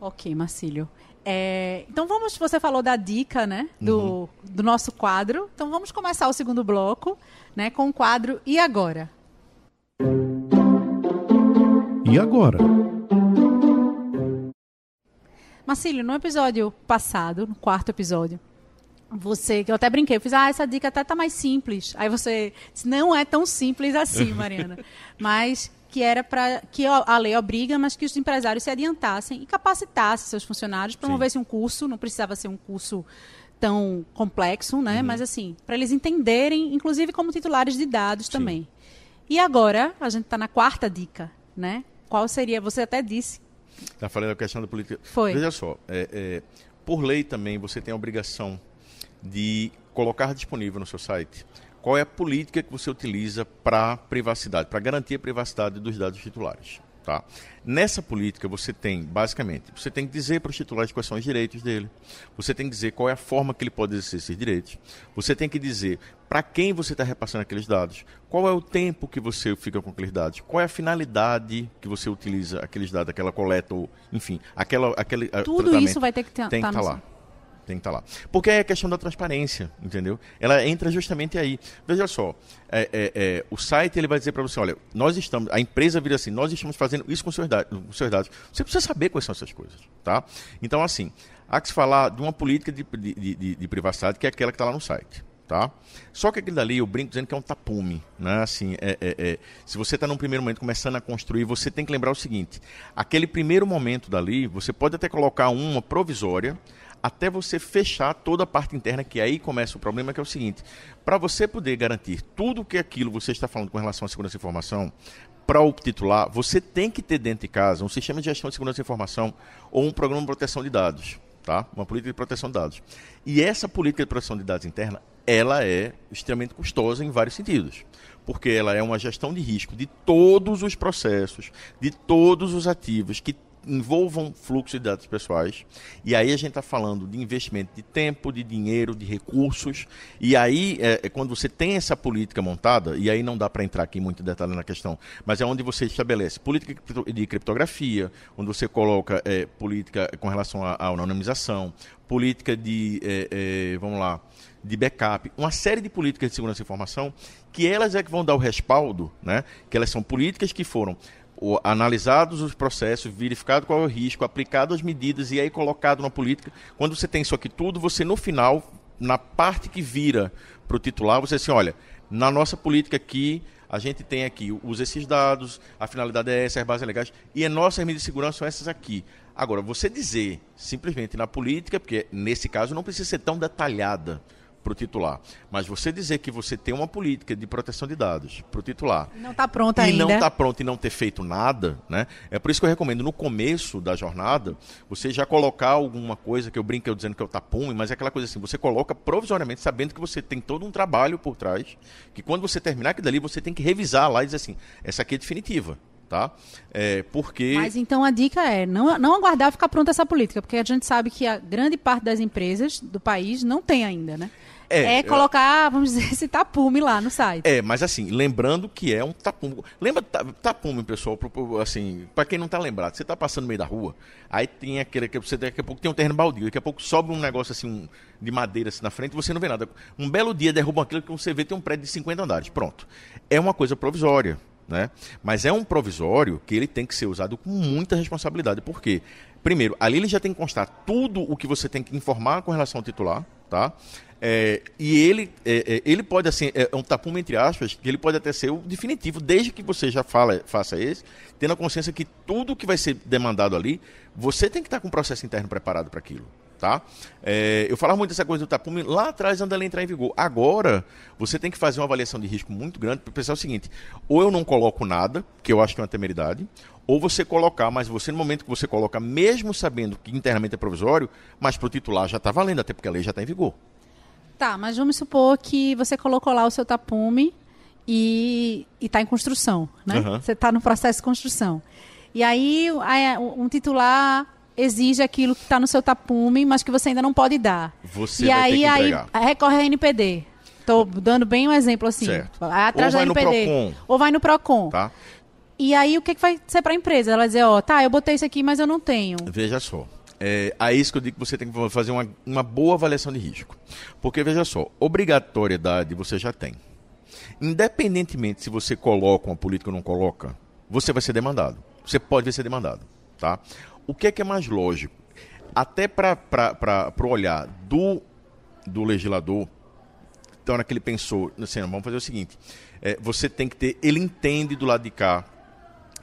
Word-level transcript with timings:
Ok, 0.00 0.34
Marcílio. 0.34 0.88
É, 1.24 1.84
então 1.88 2.06
vamos, 2.06 2.36
você 2.36 2.58
falou 2.58 2.82
da 2.82 2.96
dica, 2.96 3.46
né, 3.46 3.68
do, 3.80 3.98
uhum. 4.00 4.28
do 4.42 4.62
nosso 4.62 4.90
quadro. 4.90 5.48
Então 5.54 5.70
vamos 5.70 5.92
começar 5.92 6.28
o 6.28 6.32
segundo 6.32 6.64
bloco, 6.64 7.18
né, 7.54 7.70
com 7.70 7.88
o 7.88 7.92
quadro 7.92 8.40
E 8.44 8.58
Agora? 8.58 9.10
E 12.04 12.18
agora? 12.18 12.58
Marcílio, 15.68 16.02
no 16.02 16.14
episódio 16.14 16.70
passado, 16.86 17.46
no 17.46 17.54
quarto 17.54 17.90
episódio, 17.90 18.40
você, 19.10 19.62
que 19.62 19.70
eu 19.70 19.74
até 19.74 19.90
brinquei, 19.90 20.16
eu 20.16 20.20
fiz, 20.20 20.32
ah, 20.32 20.48
essa 20.48 20.66
dica 20.66 20.88
até 20.88 21.04
tá 21.04 21.14
mais 21.14 21.34
simples. 21.34 21.94
Aí 21.98 22.08
você 22.08 22.54
disse, 22.72 22.88
não 22.88 23.14
é 23.14 23.22
tão 23.22 23.44
simples 23.44 23.94
assim, 23.94 24.32
Mariana. 24.32 24.78
mas 25.20 25.70
que 25.90 26.02
era 26.02 26.24
para 26.24 26.62
que 26.72 26.86
a 26.86 27.18
lei 27.18 27.36
obriga, 27.36 27.78
mas 27.78 27.96
que 27.96 28.06
os 28.06 28.16
empresários 28.16 28.64
se 28.64 28.70
adiantassem 28.70 29.42
e 29.42 29.46
capacitassem 29.46 30.30
seus 30.30 30.42
funcionários, 30.42 30.96
promovessem 30.96 31.38
um 31.38 31.44
curso, 31.44 31.86
não 31.86 31.98
precisava 31.98 32.34
ser 32.34 32.48
um 32.48 32.56
curso 32.56 33.04
tão 33.60 34.06
complexo, 34.14 34.80
né? 34.80 35.00
Uhum. 35.00 35.06
Mas 35.06 35.20
assim, 35.20 35.54
para 35.66 35.74
eles 35.74 35.92
entenderem, 35.92 36.72
inclusive 36.72 37.12
como 37.12 37.30
titulares 37.30 37.76
de 37.76 37.84
dados 37.84 38.24
Sim. 38.24 38.32
também. 38.32 38.68
E 39.28 39.38
agora, 39.38 39.94
a 40.00 40.08
gente 40.08 40.24
está 40.24 40.38
na 40.38 40.48
quarta 40.48 40.88
dica, 40.88 41.30
né? 41.54 41.84
Qual 42.08 42.26
seria? 42.26 42.58
Você 42.58 42.80
até 42.80 43.02
disse 43.02 43.46
Está 43.82 44.08
falando 44.08 44.30
da 44.30 44.36
questão 44.36 44.60
da 44.60 44.68
política. 44.68 44.98
Foi. 45.02 45.32
Veja 45.32 45.50
só, 45.50 45.76
é, 45.88 46.08
é, 46.12 46.42
por 46.84 47.02
lei 47.02 47.24
também 47.24 47.58
você 47.58 47.80
tem 47.80 47.92
a 47.92 47.94
obrigação 47.94 48.60
de 49.22 49.70
colocar 49.92 50.32
disponível 50.34 50.78
no 50.78 50.86
seu 50.86 50.98
site 50.98 51.44
qual 51.82 51.96
é 51.96 52.02
a 52.02 52.06
política 52.06 52.62
que 52.62 52.70
você 52.70 52.90
utiliza 52.90 53.44
para 53.44 53.96
privacidade, 53.96 54.68
para 54.68 54.80
garantir 54.80 55.14
a 55.14 55.18
privacidade 55.18 55.80
dos 55.80 55.96
dados 55.96 56.20
titulares. 56.20 56.80
Tá? 57.08 57.24
Nessa 57.64 58.02
política, 58.02 58.46
você 58.46 58.70
tem, 58.70 59.02
basicamente, 59.02 59.72
você 59.74 59.90
tem 59.90 60.06
que 60.06 60.12
dizer 60.12 60.42
para 60.42 60.50
os 60.50 60.56
titulares 60.56 60.92
quais 60.92 61.06
são 61.06 61.16
os 61.16 61.24
direitos 61.24 61.62
dele. 61.62 61.88
Você 62.36 62.52
tem 62.52 62.66
que 62.66 62.70
dizer 62.70 62.92
qual 62.92 63.08
é 63.08 63.12
a 63.12 63.16
forma 63.16 63.54
que 63.54 63.64
ele 63.64 63.70
pode 63.70 63.94
exercer 63.94 64.18
esses 64.18 64.36
direitos. 64.36 64.78
Você 65.16 65.34
tem 65.34 65.48
que 65.48 65.58
dizer 65.58 65.98
para 66.28 66.42
quem 66.42 66.74
você 66.74 66.92
está 66.92 67.02
repassando 67.02 67.40
aqueles 67.40 67.66
dados. 67.66 68.04
Qual 68.28 68.46
é 68.46 68.52
o 68.52 68.60
tempo 68.60 69.08
que 69.08 69.20
você 69.20 69.56
fica 69.56 69.80
com 69.80 69.88
aqueles 69.88 70.12
dados? 70.12 70.40
Qual 70.40 70.60
é 70.60 70.64
a 70.64 70.68
finalidade 70.68 71.70
que 71.80 71.88
você 71.88 72.10
utiliza 72.10 72.58
aqueles 72.60 72.90
dados, 72.90 73.08
aquela 73.08 73.32
coleta, 73.32 73.74
ou, 73.74 73.88
enfim, 74.12 74.38
aquela, 74.54 74.92
aquele 74.94 75.28
Tudo 75.44 75.78
isso 75.78 75.98
vai 75.98 76.12
ter 76.12 76.24
que 76.24 76.28
estar 76.28 76.50
tá 76.50 76.80
lá 76.82 77.00
tem 77.68 77.76
que 77.76 77.80
estar 77.80 77.92
tá 77.92 77.98
lá. 77.98 78.04
Porque 78.32 78.50
é 78.50 78.60
a 78.60 78.64
questão 78.64 78.90
da 78.90 78.98
transparência, 78.98 79.70
entendeu? 79.82 80.18
Ela 80.40 80.66
entra 80.66 80.90
justamente 80.90 81.38
aí. 81.38 81.58
Veja 81.86 82.06
só, 82.06 82.34
é, 82.70 82.88
é, 82.92 83.12
é, 83.14 83.44
o 83.50 83.56
site 83.56 83.98
ele 83.98 84.08
vai 84.08 84.18
dizer 84.18 84.32
para 84.32 84.42
você, 84.42 84.58
olha, 84.58 84.76
nós 84.92 85.16
estamos, 85.16 85.48
a 85.52 85.60
empresa 85.60 86.00
vira 86.00 86.16
assim, 86.16 86.30
nós 86.30 86.52
estamos 86.52 86.76
fazendo 86.76 87.04
isso 87.08 87.24
com 87.24 87.30
seus, 87.30 87.46
com 87.46 87.92
seus 87.92 88.10
dados. 88.10 88.30
Você 88.52 88.64
precisa 88.64 88.84
saber 88.84 89.10
quais 89.10 89.24
são 89.24 89.32
essas 89.32 89.52
coisas, 89.52 89.78
tá? 90.02 90.24
Então, 90.60 90.82
assim, 90.82 91.12
há 91.48 91.60
que 91.60 91.68
se 91.68 91.74
falar 91.74 92.10
de 92.10 92.20
uma 92.20 92.32
política 92.32 92.72
de, 92.72 92.84
de, 92.84 93.34
de, 93.34 93.54
de 93.56 93.68
privacidade 93.68 94.18
que 94.18 94.26
é 94.26 94.28
aquela 94.28 94.50
que 94.50 94.56
está 94.56 94.64
lá 94.64 94.72
no 94.72 94.80
site. 94.80 95.28
Tá? 95.48 95.70
Só 96.12 96.30
que 96.30 96.40
aquele 96.40 96.54
dali, 96.54 96.76
eu 96.76 96.86
brinco 96.86 97.08
dizendo 97.08 97.26
que 97.26 97.34
é 97.34 97.36
um 97.38 97.40
tapume. 97.40 98.04
Né? 98.18 98.42
Assim, 98.42 98.74
é, 98.82 98.98
é, 99.00 99.14
é, 99.18 99.38
se 99.64 99.78
você 99.78 99.94
está 99.94 100.06
num 100.06 100.18
primeiro 100.18 100.42
momento 100.42 100.60
começando 100.60 100.96
a 100.96 101.00
construir, 101.00 101.44
você 101.44 101.70
tem 101.70 101.86
que 101.86 101.90
lembrar 101.90 102.10
o 102.10 102.14
seguinte: 102.14 102.60
aquele 102.94 103.26
primeiro 103.26 103.66
momento 103.66 104.10
dali, 104.10 104.46
você 104.46 104.74
pode 104.74 104.96
até 104.96 105.08
colocar 105.08 105.48
uma 105.48 105.80
provisória, 105.80 106.58
até 107.02 107.30
você 107.30 107.58
fechar 107.58 108.14
toda 108.14 108.44
a 108.44 108.46
parte 108.46 108.76
interna, 108.76 109.04
que 109.04 109.20
aí 109.20 109.38
começa 109.38 109.76
o 109.76 109.80
problema, 109.80 110.12
que 110.12 110.20
é 110.20 110.22
o 110.22 110.26
seguinte: 110.26 110.62
para 111.04 111.18
você 111.18 111.46
poder 111.46 111.76
garantir 111.76 112.22
tudo 112.22 112.64
que 112.64 112.78
aquilo 112.78 113.10
você 113.10 113.32
está 113.32 113.48
falando 113.48 113.70
com 113.70 113.78
relação 113.78 114.06
à 114.06 114.08
segurança 114.08 114.36
da 114.36 114.40
informação, 114.40 114.92
para 115.46 115.60
o 115.60 115.72
titular, 115.72 116.28
você 116.30 116.60
tem 116.60 116.90
que 116.90 117.00
ter 117.00 117.18
dentro 117.18 117.42
de 117.42 117.48
casa 117.48 117.84
um 117.84 117.88
sistema 117.88 118.20
de 118.20 118.26
gestão 118.26 118.50
de 118.50 118.54
segurança 118.54 118.76
da 118.78 118.82
informação 118.82 119.32
ou 119.70 119.84
um 119.84 119.90
programa 119.90 120.20
de 120.20 120.26
proteção 120.26 120.62
de 120.62 120.68
dados, 120.68 121.18
tá? 121.42 121.66
Uma 121.74 121.86
política 121.86 122.10
de 122.10 122.14
proteção 122.14 122.50
de 122.50 122.54
dados. 122.54 122.82
E 123.24 123.40
essa 123.40 123.66
política 123.66 124.02
de 124.02 124.08
proteção 124.08 124.36
de 124.36 124.44
dados 124.44 124.66
interna, 124.66 125.00
ela 125.26 125.64
é 125.64 125.94
extremamente 126.12 126.54
custosa 126.54 127.04
em 127.04 127.10
vários 127.10 127.34
sentidos 127.34 127.84
porque 128.28 128.50
ela 128.50 128.74
é 128.74 128.82
uma 128.82 128.98
gestão 128.98 129.32
de 129.32 129.40
risco 129.40 129.74
de 129.74 129.86
todos 129.86 130.62
os 130.62 130.74
processos, 130.74 131.50
de 131.80 131.90
todos 131.90 132.52
os 132.52 132.66
ativos 132.66 133.20
que 133.20 133.34
envolvam 133.68 134.32
fluxo 134.32 134.78
de 134.78 134.84
dados 134.84 135.06
pessoais. 135.06 135.64
E 136.04 136.14
aí 136.14 136.32
a 136.32 136.36
gente 136.36 136.48
está 136.48 136.62
falando 136.62 137.06
de 137.06 137.18
investimento 137.18 137.70
de 137.74 137.82
tempo, 137.82 138.32
de 138.32 138.42
dinheiro, 138.42 138.94
de 138.94 139.04
recursos. 139.04 139.86
E 140.20 140.34
aí, 140.34 140.78
é, 140.80 141.00
é 141.02 141.08
quando 141.08 141.34
você 141.34 141.48
tem 141.48 141.76
essa 141.76 141.96
política 141.96 142.40
montada, 142.40 142.96
e 142.96 143.10
aí 143.10 143.22
não 143.22 143.36
dá 143.36 143.48
para 143.50 143.62
entrar 143.62 143.82
aqui 143.82 144.00
muito 144.00 144.22
detalhe 144.22 144.54
na 144.54 144.64
questão, 144.64 144.98
mas 145.24 145.40
é 145.40 145.44
onde 145.44 145.62
você 145.62 145.84
estabelece 145.84 146.40
política 146.40 146.74
de 147.12 147.26
criptografia, 147.26 148.10
onde 148.36 148.48
você 148.48 148.66
coloca 148.66 149.22
é, 149.24 149.46
política 149.46 150.10
com 150.18 150.28
relação 150.28 150.64
à 150.64 150.86
anonimização, 150.86 151.72
política 152.08 152.56
de, 152.56 153.00
é, 153.02 153.28
é, 153.74 153.78
vamos 153.78 153.98
lá, 153.98 154.20
de 154.64 154.76
backup, 154.76 155.30
uma 155.36 155.50
série 155.50 155.80
de 155.80 155.88
políticas 155.88 156.30
de 156.30 156.34
segurança 156.34 156.58
da 156.58 156.64
informação 156.64 157.12
que 157.52 157.66
elas 157.66 157.94
é 157.94 158.02
que 158.02 158.10
vão 158.10 158.24
dar 158.24 158.34
o 158.34 158.38
respaldo, 158.38 159.12
né? 159.22 159.44
que 159.70 159.76
elas 159.76 159.90
são 159.90 160.02
políticas 160.02 160.52
que 160.52 160.64
foram 160.64 160.96
o, 161.40 161.58
analisados 161.62 162.42
os 162.42 162.54
processos, 162.54 163.12
verificado 163.12 163.64
qual 163.64 163.80
é 163.80 163.84
o 163.84 163.88
risco, 163.88 164.24
aplicado 164.24 164.74
as 164.74 164.82
medidas 164.82 165.30
e 165.30 165.40
aí 165.40 165.48
colocado 165.48 166.02
na 166.02 166.10
política. 166.10 166.52
Quando 166.76 166.96
você 166.96 167.06
tem 167.06 167.22
isso 167.22 167.34
aqui 167.34 167.48
tudo, 167.48 167.78
você 167.78 168.04
no 168.04 168.16
final, 168.16 168.72
na 168.98 169.16
parte 169.16 169.68
que 169.68 169.80
vira 169.80 170.32
para 170.66 170.76
o 170.76 170.80
titular, 170.80 171.20
você 171.20 171.36
assim, 171.36 171.52
olha, 171.52 171.74
na 172.10 172.30
nossa 172.30 172.56
política 172.56 172.96
aqui, 172.96 173.42
a 173.68 173.78
gente 173.78 174.02
tem 174.02 174.24
aqui, 174.24 174.50
usa 174.62 174.82
esses 174.82 175.06
dados, 175.06 175.60
a 175.78 175.86
finalidade 175.86 176.30
é 176.30 176.44
essa, 176.44 176.60
as 176.60 176.66
bases 176.66 176.86
legais, 176.86 177.12
e 177.34 177.44
as 177.44 177.52
nossas 177.52 177.84
medidas 177.84 178.02
de 178.02 178.06
segurança 178.06 178.38
são 178.38 178.48
essas 178.48 178.66
aqui. 178.66 179.04
Agora, 179.36 179.62
você 179.62 179.88
dizer 179.88 180.40
simplesmente 180.56 181.16
na 181.16 181.26
política, 181.26 181.78
porque 181.78 182.06
nesse 182.10 182.48
caso 182.48 182.74
não 182.74 182.82
precisa 182.82 183.08
ser 183.08 183.18
tão 183.20 183.38
detalhada, 183.38 184.20
para 184.68 184.72
o 184.72 184.74
titular. 184.74 185.20
Mas 185.50 185.66
você 185.66 185.90
dizer 185.90 186.18
que 186.18 186.30
você 186.30 186.56
tem 186.56 186.74
uma 186.74 186.86
política 186.86 187.34
de 187.34 187.46
proteção 187.46 187.88
de 187.88 187.96
dados 187.96 188.42
para 188.50 188.60
o 188.60 188.62
titular. 188.62 189.08
Não 189.16 189.30
está 189.30 189.48
pronta 189.48 189.82
ainda. 189.82 190.04
E 190.04 190.06
não 190.06 190.10
está 190.10 190.30
pronto 190.30 190.60
e 190.60 190.64
não 190.64 190.76
ter 190.76 190.90
feito 190.90 191.24
nada, 191.24 191.78
né? 191.88 192.06
É 192.30 192.38
por 192.38 192.50
isso 192.50 192.60
que 192.60 192.66
eu 192.66 192.70
recomendo 192.70 193.02
no 193.02 193.12
começo 193.12 193.80
da 193.80 193.96
jornada 193.96 194.56
você 194.88 195.10
já 195.10 195.24
colocar 195.24 195.70
alguma 195.70 196.16
coisa 196.16 196.50
que 196.50 196.58
eu 196.58 196.62
brinco 196.62 196.88
eu 196.88 196.94
dizendo 196.94 197.14
que 197.14 197.22
é 197.22 197.24
o 197.24 197.28
tapume, 197.28 197.72
mas 197.72 197.90
é 197.90 197.94
aquela 197.94 198.10
coisa 198.10 198.26
assim, 198.26 198.38
você 198.38 198.58
coloca 198.58 198.94
provisoriamente 198.94 199.60
sabendo 199.60 199.94
que 199.94 200.00
você 200.00 200.20
tem 200.20 200.40
todo 200.40 200.66
um 200.66 200.70
trabalho 200.70 201.18
por 201.18 201.36
trás, 201.36 201.76
que 202.12 202.22
quando 202.22 202.42
você 202.42 202.60
terminar 202.60 202.90
aquilo 202.90 203.04
dali 203.04 203.18
você 203.18 203.40
tem 203.40 203.54
que 203.54 203.62
revisar 203.62 204.10
lá 204.10 204.22
e 204.22 204.26
dizer 204.26 204.36
assim, 204.36 204.56
essa 204.84 205.02
aqui 205.02 205.14
é 205.14 205.18
definitiva 205.18 205.78
tá? 206.08 206.32
É, 206.72 207.02
porque... 207.12 207.54
Mas 207.56 207.76
então 207.76 208.02
a 208.02 208.10
dica 208.10 208.42
é 208.42 208.66
não, 208.66 208.98
não 208.98 209.14
aguardar 209.14 209.52
ficar 209.52 209.68
pronta 209.68 209.90
essa 209.90 210.06
política, 210.06 210.40
porque 210.40 210.56
a 210.56 210.64
gente 210.64 210.86
sabe 210.86 211.10
que 211.10 211.26
a 211.26 211.38
grande 211.38 211.76
parte 211.76 212.04
das 212.04 212.18
empresas 212.18 212.80
do 212.80 212.98
país 212.98 213.44
não 213.44 213.60
tem 213.60 213.84
ainda, 213.84 214.16
né? 214.16 214.30
É, 214.70 214.98
é 214.98 215.02
colocar, 215.02 215.70
vamos 215.70 215.92
dizer, 215.92 216.12
esse 216.12 216.28
tapume 216.28 216.80
lá 216.80 217.00
no 217.00 217.10
site. 217.10 217.46
É, 217.46 217.62
mas 217.62 217.82
assim, 217.82 218.10
lembrando 218.10 218.68
que 218.68 218.94
é 218.94 219.02
um 219.02 219.12
tapume. 219.12 219.62
Lembra 219.80 220.02
tapume, 220.02 220.82
pessoal, 220.82 221.18
assim, 221.60 222.06
para 222.14 222.24
quem 222.24 222.38
não 222.38 222.48
tá 222.48 222.58
lembrado, 222.58 222.94
você 222.94 223.04
tá 223.04 223.16
passando 223.16 223.44
no 223.44 223.48
meio 223.48 223.58
da 223.58 223.64
rua, 223.64 223.94
aí 224.28 224.46
tem 224.46 224.80
aquele 224.80 225.08
que 225.08 225.18
você 225.18 225.36
daqui 225.36 225.60
a 225.60 225.64
pouco 225.64 225.80
tem 225.80 225.90
um 225.90 225.94
terreno 225.94 226.14
baldio, 226.14 226.44
daqui 226.44 226.58
a 226.58 226.62
pouco 226.62 226.82
sobe 226.82 227.12
um 227.12 227.18
negócio 227.18 227.52
assim 227.52 227.66
um, 227.66 227.88
de 228.20 228.30
madeira 228.30 228.68
assim 228.68 228.82
na 228.82 228.90
frente, 228.90 229.14
você 229.14 229.32
não 229.32 229.40
vê 229.40 229.48
nada. 229.48 229.68
Um 229.98 230.08
belo 230.08 230.34
dia 230.34 230.52
derruba 230.52 230.82
aquilo 230.82 231.02
que 231.02 231.10
você 231.10 231.32
vê 231.32 231.44
tem 231.44 231.56
um 231.56 231.60
prédio 231.60 231.84
de 231.84 231.90
50 231.90 232.22
andares. 232.22 232.48
Pronto. 232.48 232.86
É 233.30 233.38
uma 233.40 233.54
coisa 233.54 233.74
provisória. 233.74 234.38
Né? 234.68 234.90
Mas 235.22 235.46
é 235.46 235.52
um 235.52 235.64
provisório 235.64 236.42
que 236.44 236.54
ele 236.54 236.66
tem 236.66 236.84
que 236.84 236.94
ser 236.94 237.06
usado 237.06 237.38
com 237.38 237.48
muita 237.48 237.96
responsabilidade. 237.96 238.60
Por 238.60 238.82
quê? 238.82 239.00
Primeiro, 239.42 239.74
ali 239.80 239.96
ele 239.96 240.06
já 240.06 240.20
tem 240.20 240.30
que 240.30 240.38
constar 240.38 240.84
tudo 240.84 241.22
o 241.22 241.38
que 241.38 241.46
você 241.46 241.70
tem 241.70 241.82
que 241.82 241.96
informar 241.96 242.42
com 242.42 242.52
relação 242.52 242.80
ao 242.80 242.82
titular, 242.82 243.24
tá? 243.48 243.72
É, 244.20 244.62
e 244.78 244.98
ele, 244.98 245.30
é, 245.44 245.76
é, 245.76 245.82
ele 245.84 246.02
pode, 246.02 246.28
assim, 246.28 246.50
é 246.54 246.68
um 246.74 246.82
tapume 246.82 247.20
entre 247.20 247.36
aspas, 247.36 247.74
que 247.74 247.88
ele 247.88 247.98
pode 247.98 248.16
até 248.16 248.32
ser 248.32 248.50
o 248.50 248.58
definitivo, 248.58 249.20
desde 249.20 249.52
que 249.52 249.62
você 249.62 249.90
já 249.90 250.02
fala, 250.02 250.42
faça 250.44 250.78
esse, 250.78 251.04
tendo 251.38 251.52
a 251.52 251.56
consciência 251.56 251.92
que 251.92 252.04
tudo 252.04 252.56
que 252.56 252.66
vai 252.66 252.76
ser 252.76 252.94
demandado 253.04 253.54
ali, 253.54 253.80
você 254.14 254.50
tem 254.50 254.62
que 254.62 254.66
estar 254.66 254.80
com 254.80 254.88
o 254.88 254.90
processo 254.90 255.24
interno 255.24 255.48
preparado 255.48 255.88
para 255.88 256.00
aquilo. 256.00 256.26
Tá? 256.58 256.82
É, 257.22 257.68
eu 257.70 257.76
falava 257.76 257.96
muito 257.96 258.10
dessa 258.10 258.24
coisa 258.24 258.44
do 258.44 258.48
tapume 258.48 258.82
lá 258.82 259.10
atrás, 259.10 259.40
antes 259.40 259.50
dela 259.50 259.64
entrar 259.64 259.80
em 259.80 259.86
vigor. 259.86 260.12
Agora, 260.16 260.84
você 261.16 261.38
tem 261.38 261.52
que 261.52 261.56
fazer 261.56 261.78
uma 261.78 261.86
avaliação 261.86 262.18
de 262.18 262.26
risco 262.26 262.50
muito 262.50 262.80
grande 262.80 263.02
para 263.02 263.12
pensar 263.12 263.34
o 263.34 263.36
seguinte: 263.36 263.70
ou 264.08 264.22
eu 264.22 264.30
não 264.32 264.42
coloco 264.42 264.84
nada, 264.84 265.24
que 265.40 265.52
eu 265.52 265.60
acho 265.60 265.76
que 265.76 265.80
é 265.80 265.82
uma 265.82 265.88
temeridade, 265.88 266.48
ou 266.84 266.98
você 266.98 267.24
colocar, 267.24 267.70
mas 267.70 267.86
você, 267.86 268.10
no 268.10 268.18
momento 268.18 268.42
que 268.42 268.50
você 268.50 268.66
coloca, 268.66 268.98
mesmo 268.98 269.54
sabendo 269.54 269.96
que 270.02 270.10
internamente 270.10 270.56
é 270.56 270.58
provisório, 270.58 271.08
mas 271.38 271.56
para 271.56 271.66
o 271.66 271.70
titular 271.70 272.08
já 272.08 272.16
está 272.16 272.32
valendo, 272.32 272.60
até 272.60 272.72
porque 272.72 272.88
a 272.88 272.90
lei 272.90 273.04
já 273.04 273.10
está 273.10 273.22
em 273.22 273.26
vigor. 273.26 273.54
Tá, 274.38 274.56
mas 274.56 274.76
vamos 274.76 274.96
supor 274.96 275.36
que 275.36 275.74
você 275.74 275.96
colocou 275.96 276.32
lá 276.32 276.46
o 276.46 276.50
seu 276.50 276.64
tapume 276.64 277.34
e 277.86 278.66
está 278.80 279.00
em 279.00 279.06
construção, 279.06 279.68
né? 279.84 279.98
Uhum. 279.98 280.20
Você 280.20 280.32
está 280.32 280.52
no 280.52 280.60
processo 280.60 281.00
de 281.00 281.02
construção. 281.02 281.60
E 282.14 282.22
aí 282.22 282.70
um 283.36 283.48
titular 283.48 284.26
exige 284.56 285.02
aquilo 285.02 285.34
que 285.34 285.42
está 285.42 285.58
no 285.58 285.66
seu 285.66 285.82
tapume, 285.82 286.44
mas 286.44 286.62
que 286.62 286.70
você 286.70 286.90
ainda 286.90 287.02
não 287.02 287.12
pode 287.12 287.38
dar. 287.38 287.74
Você 287.82 288.24
e 288.24 288.28
vai 288.28 288.64
aí, 288.64 288.90
ter 288.90 288.96
que 288.96 289.08
aí 289.12 289.24
recorre 289.24 289.56
a 289.56 289.64
NPD. 289.64 290.24
Estou 290.60 290.84
dando 290.84 291.24
bem 291.24 291.48
um 291.48 291.52
exemplo 291.52 291.88
assim. 291.88 292.06
Certo. 292.06 292.44
Atrás 292.44 292.94
ou 292.94 292.98
vai 293.00 293.06
da 293.06 293.20
NPD. 293.20 293.46
No 293.46 293.52
Procon. 293.52 293.74
Ou 293.88 293.98
vai 293.98 294.10
no 294.10 294.20
Procon. 294.20 294.70
Tá. 294.70 294.92
E 295.58 295.74
aí 295.74 295.98
o 295.98 296.02
que, 296.02 296.14
que 296.14 296.20
vai 296.20 296.38
ser 296.46 296.62
para 296.62 296.72
a 296.72 296.76
empresa? 296.76 297.10
Ela 297.10 297.22
vai 297.22 297.28
dizer, 297.28 297.42
ó, 297.42 297.60
tá, 297.60 297.82
eu 297.82 297.90
botei 297.90 298.14
isso 298.14 298.24
aqui, 298.24 298.42
mas 298.42 298.60
eu 298.60 298.66
não 298.66 298.78
tenho. 298.78 299.16
Veja 299.26 299.58
só. 299.58 299.86
É, 300.20 300.54
é 300.58 300.74
isso 300.74 300.92
que 300.92 300.98
eu 300.98 301.02
digo 301.02 301.14
que 301.14 301.24
você 301.24 301.38
tem 301.38 301.50
que 301.50 301.68
fazer 301.70 301.90
uma, 301.90 302.08
uma 302.26 302.42
boa 302.42 302.74
avaliação 302.74 303.12
de 303.12 303.18
risco. 303.18 303.56
Porque, 304.00 304.22
veja 304.24 304.44
só, 304.44 304.70
obrigatoriedade 304.80 305.94
você 305.94 306.18
já 306.18 306.32
tem. 306.32 306.54
Independentemente 307.40 308.42
se 308.42 308.50
você 308.50 308.74
coloca 308.76 309.28
uma 309.28 309.36
política 309.36 309.70
ou 309.70 309.74
não 309.74 309.82
coloca, 309.82 310.36
você 310.68 310.92
vai 310.92 311.02
ser 311.02 311.12
demandado. 311.12 311.62
Você 311.84 311.98
pode 311.98 312.32
ser 312.32 312.42
demandado. 312.42 312.84
Tá? 313.16 313.38
O 313.86 313.94
que 313.94 314.06
é 314.06 314.12
que 314.12 314.20
é 314.20 314.24
mais 314.24 314.46
lógico? 314.46 314.94
Até 315.54 315.88
para 315.88 316.92
o 317.00 317.06
olhar 317.06 317.46
do, 317.68 318.02
do 318.66 318.84
legislador, 318.84 319.48
então 320.42 320.54
hora 320.54 320.64
que 320.64 320.72
ele 320.72 320.80
pensou, 320.80 321.32
assim, 321.40 321.60
vamos 321.60 321.82
fazer 321.82 321.96
o 321.96 322.00
seguinte, 322.00 322.38
é, 322.80 322.96
você 323.00 323.28
tem 323.28 323.48
que 323.48 323.56
ter, 323.56 323.78
ele 323.82 323.98
entende 323.98 324.56
do 324.56 324.66
lado 324.66 324.82
de 324.82 324.90
cá, 324.90 325.24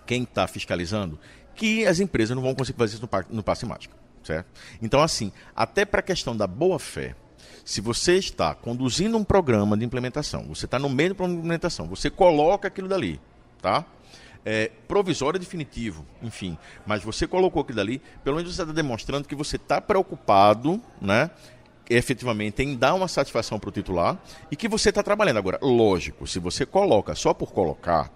quem 0.06 0.24
está 0.24 0.48
fiscalizando, 0.48 1.20
que 1.56 1.86
as 1.86 2.00
empresas 2.00 2.36
não 2.36 2.44
vão 2.44 2.54
conseguir 2.54 2.78
fazer 2.78 2.96
isso 2.96 3.10
no, 3.12 3.38
no 3.38 3.44
passe 3.44 3.66
mágico. 3.66 3.96
Certo? 4.26 4.48
Então, 4.82 5.04
assim, 5.04 5.32
até 5.56 5.86
para 5.86 6.00
a 6.00 6.04
questão 6.04 6.36
da 6.36 6.48
boa-fé, 6.48 7.16
se 7.64 7.80
você 7.80 8.16
está 8.16 8.56
conduzindo 8.56 9.16
um 9.16 9.24
programa 9.24 9.78
de 9.78 9.86
implementação, 9.86 10.48
você 10.48 10.66
está 10.66 10.80
no 10.80 10.90
meio 10.90 11.10
do 11.10 11.16
programa 11.16 11.36
de 11.36 11.42
implementação, 11.42 11.88
você 11.88 12.10
coloca 12.10 12.68
aquilo 12.68 12.88
dali, 12.88 13.22
tá? 13.62 13.86
É, 14.44 14.72
provisório 14.88 15.40
definitivo, 15.40 16.06
enfim, 16.24 16.58
mas 16.88 17.04
você 17.04 17.28
colocou 17.28 17.62
aquilo 17.62 17.78
dali, 17.78 18.02
pelo 18.24 18.36
menos 18.36 18.56
você 18.56 18.62
está 18.64 18.74
demonstrando 18.74 19.28
que 19.28 19.36
você 19.36 19.58
está 19.58 19.80
preocupado, 19.80 20.82
né? 21.00 21.30
efetivamente 21.88 22.64
em 22.64 22.76
dar 22.76 22.96
uma 22.96 23.08
satisfação 23.08 23.60
para 23.60 23.70
o 23.70 23.72
titular 23.72 24.20
e 24.50 24.56
que 24.56 24.68
você 24.68 24.90
está 24.90 25.04
trabalhando. 25.04 25.38
Agora, 25.38 25.60
lógico, 25.62 26.26
se 26.26 26.40
você 26.40 26.66
coloca 26.66 27.14
só 27.14 27.32
por 27.32 27.52
colocar, 27.52 28.12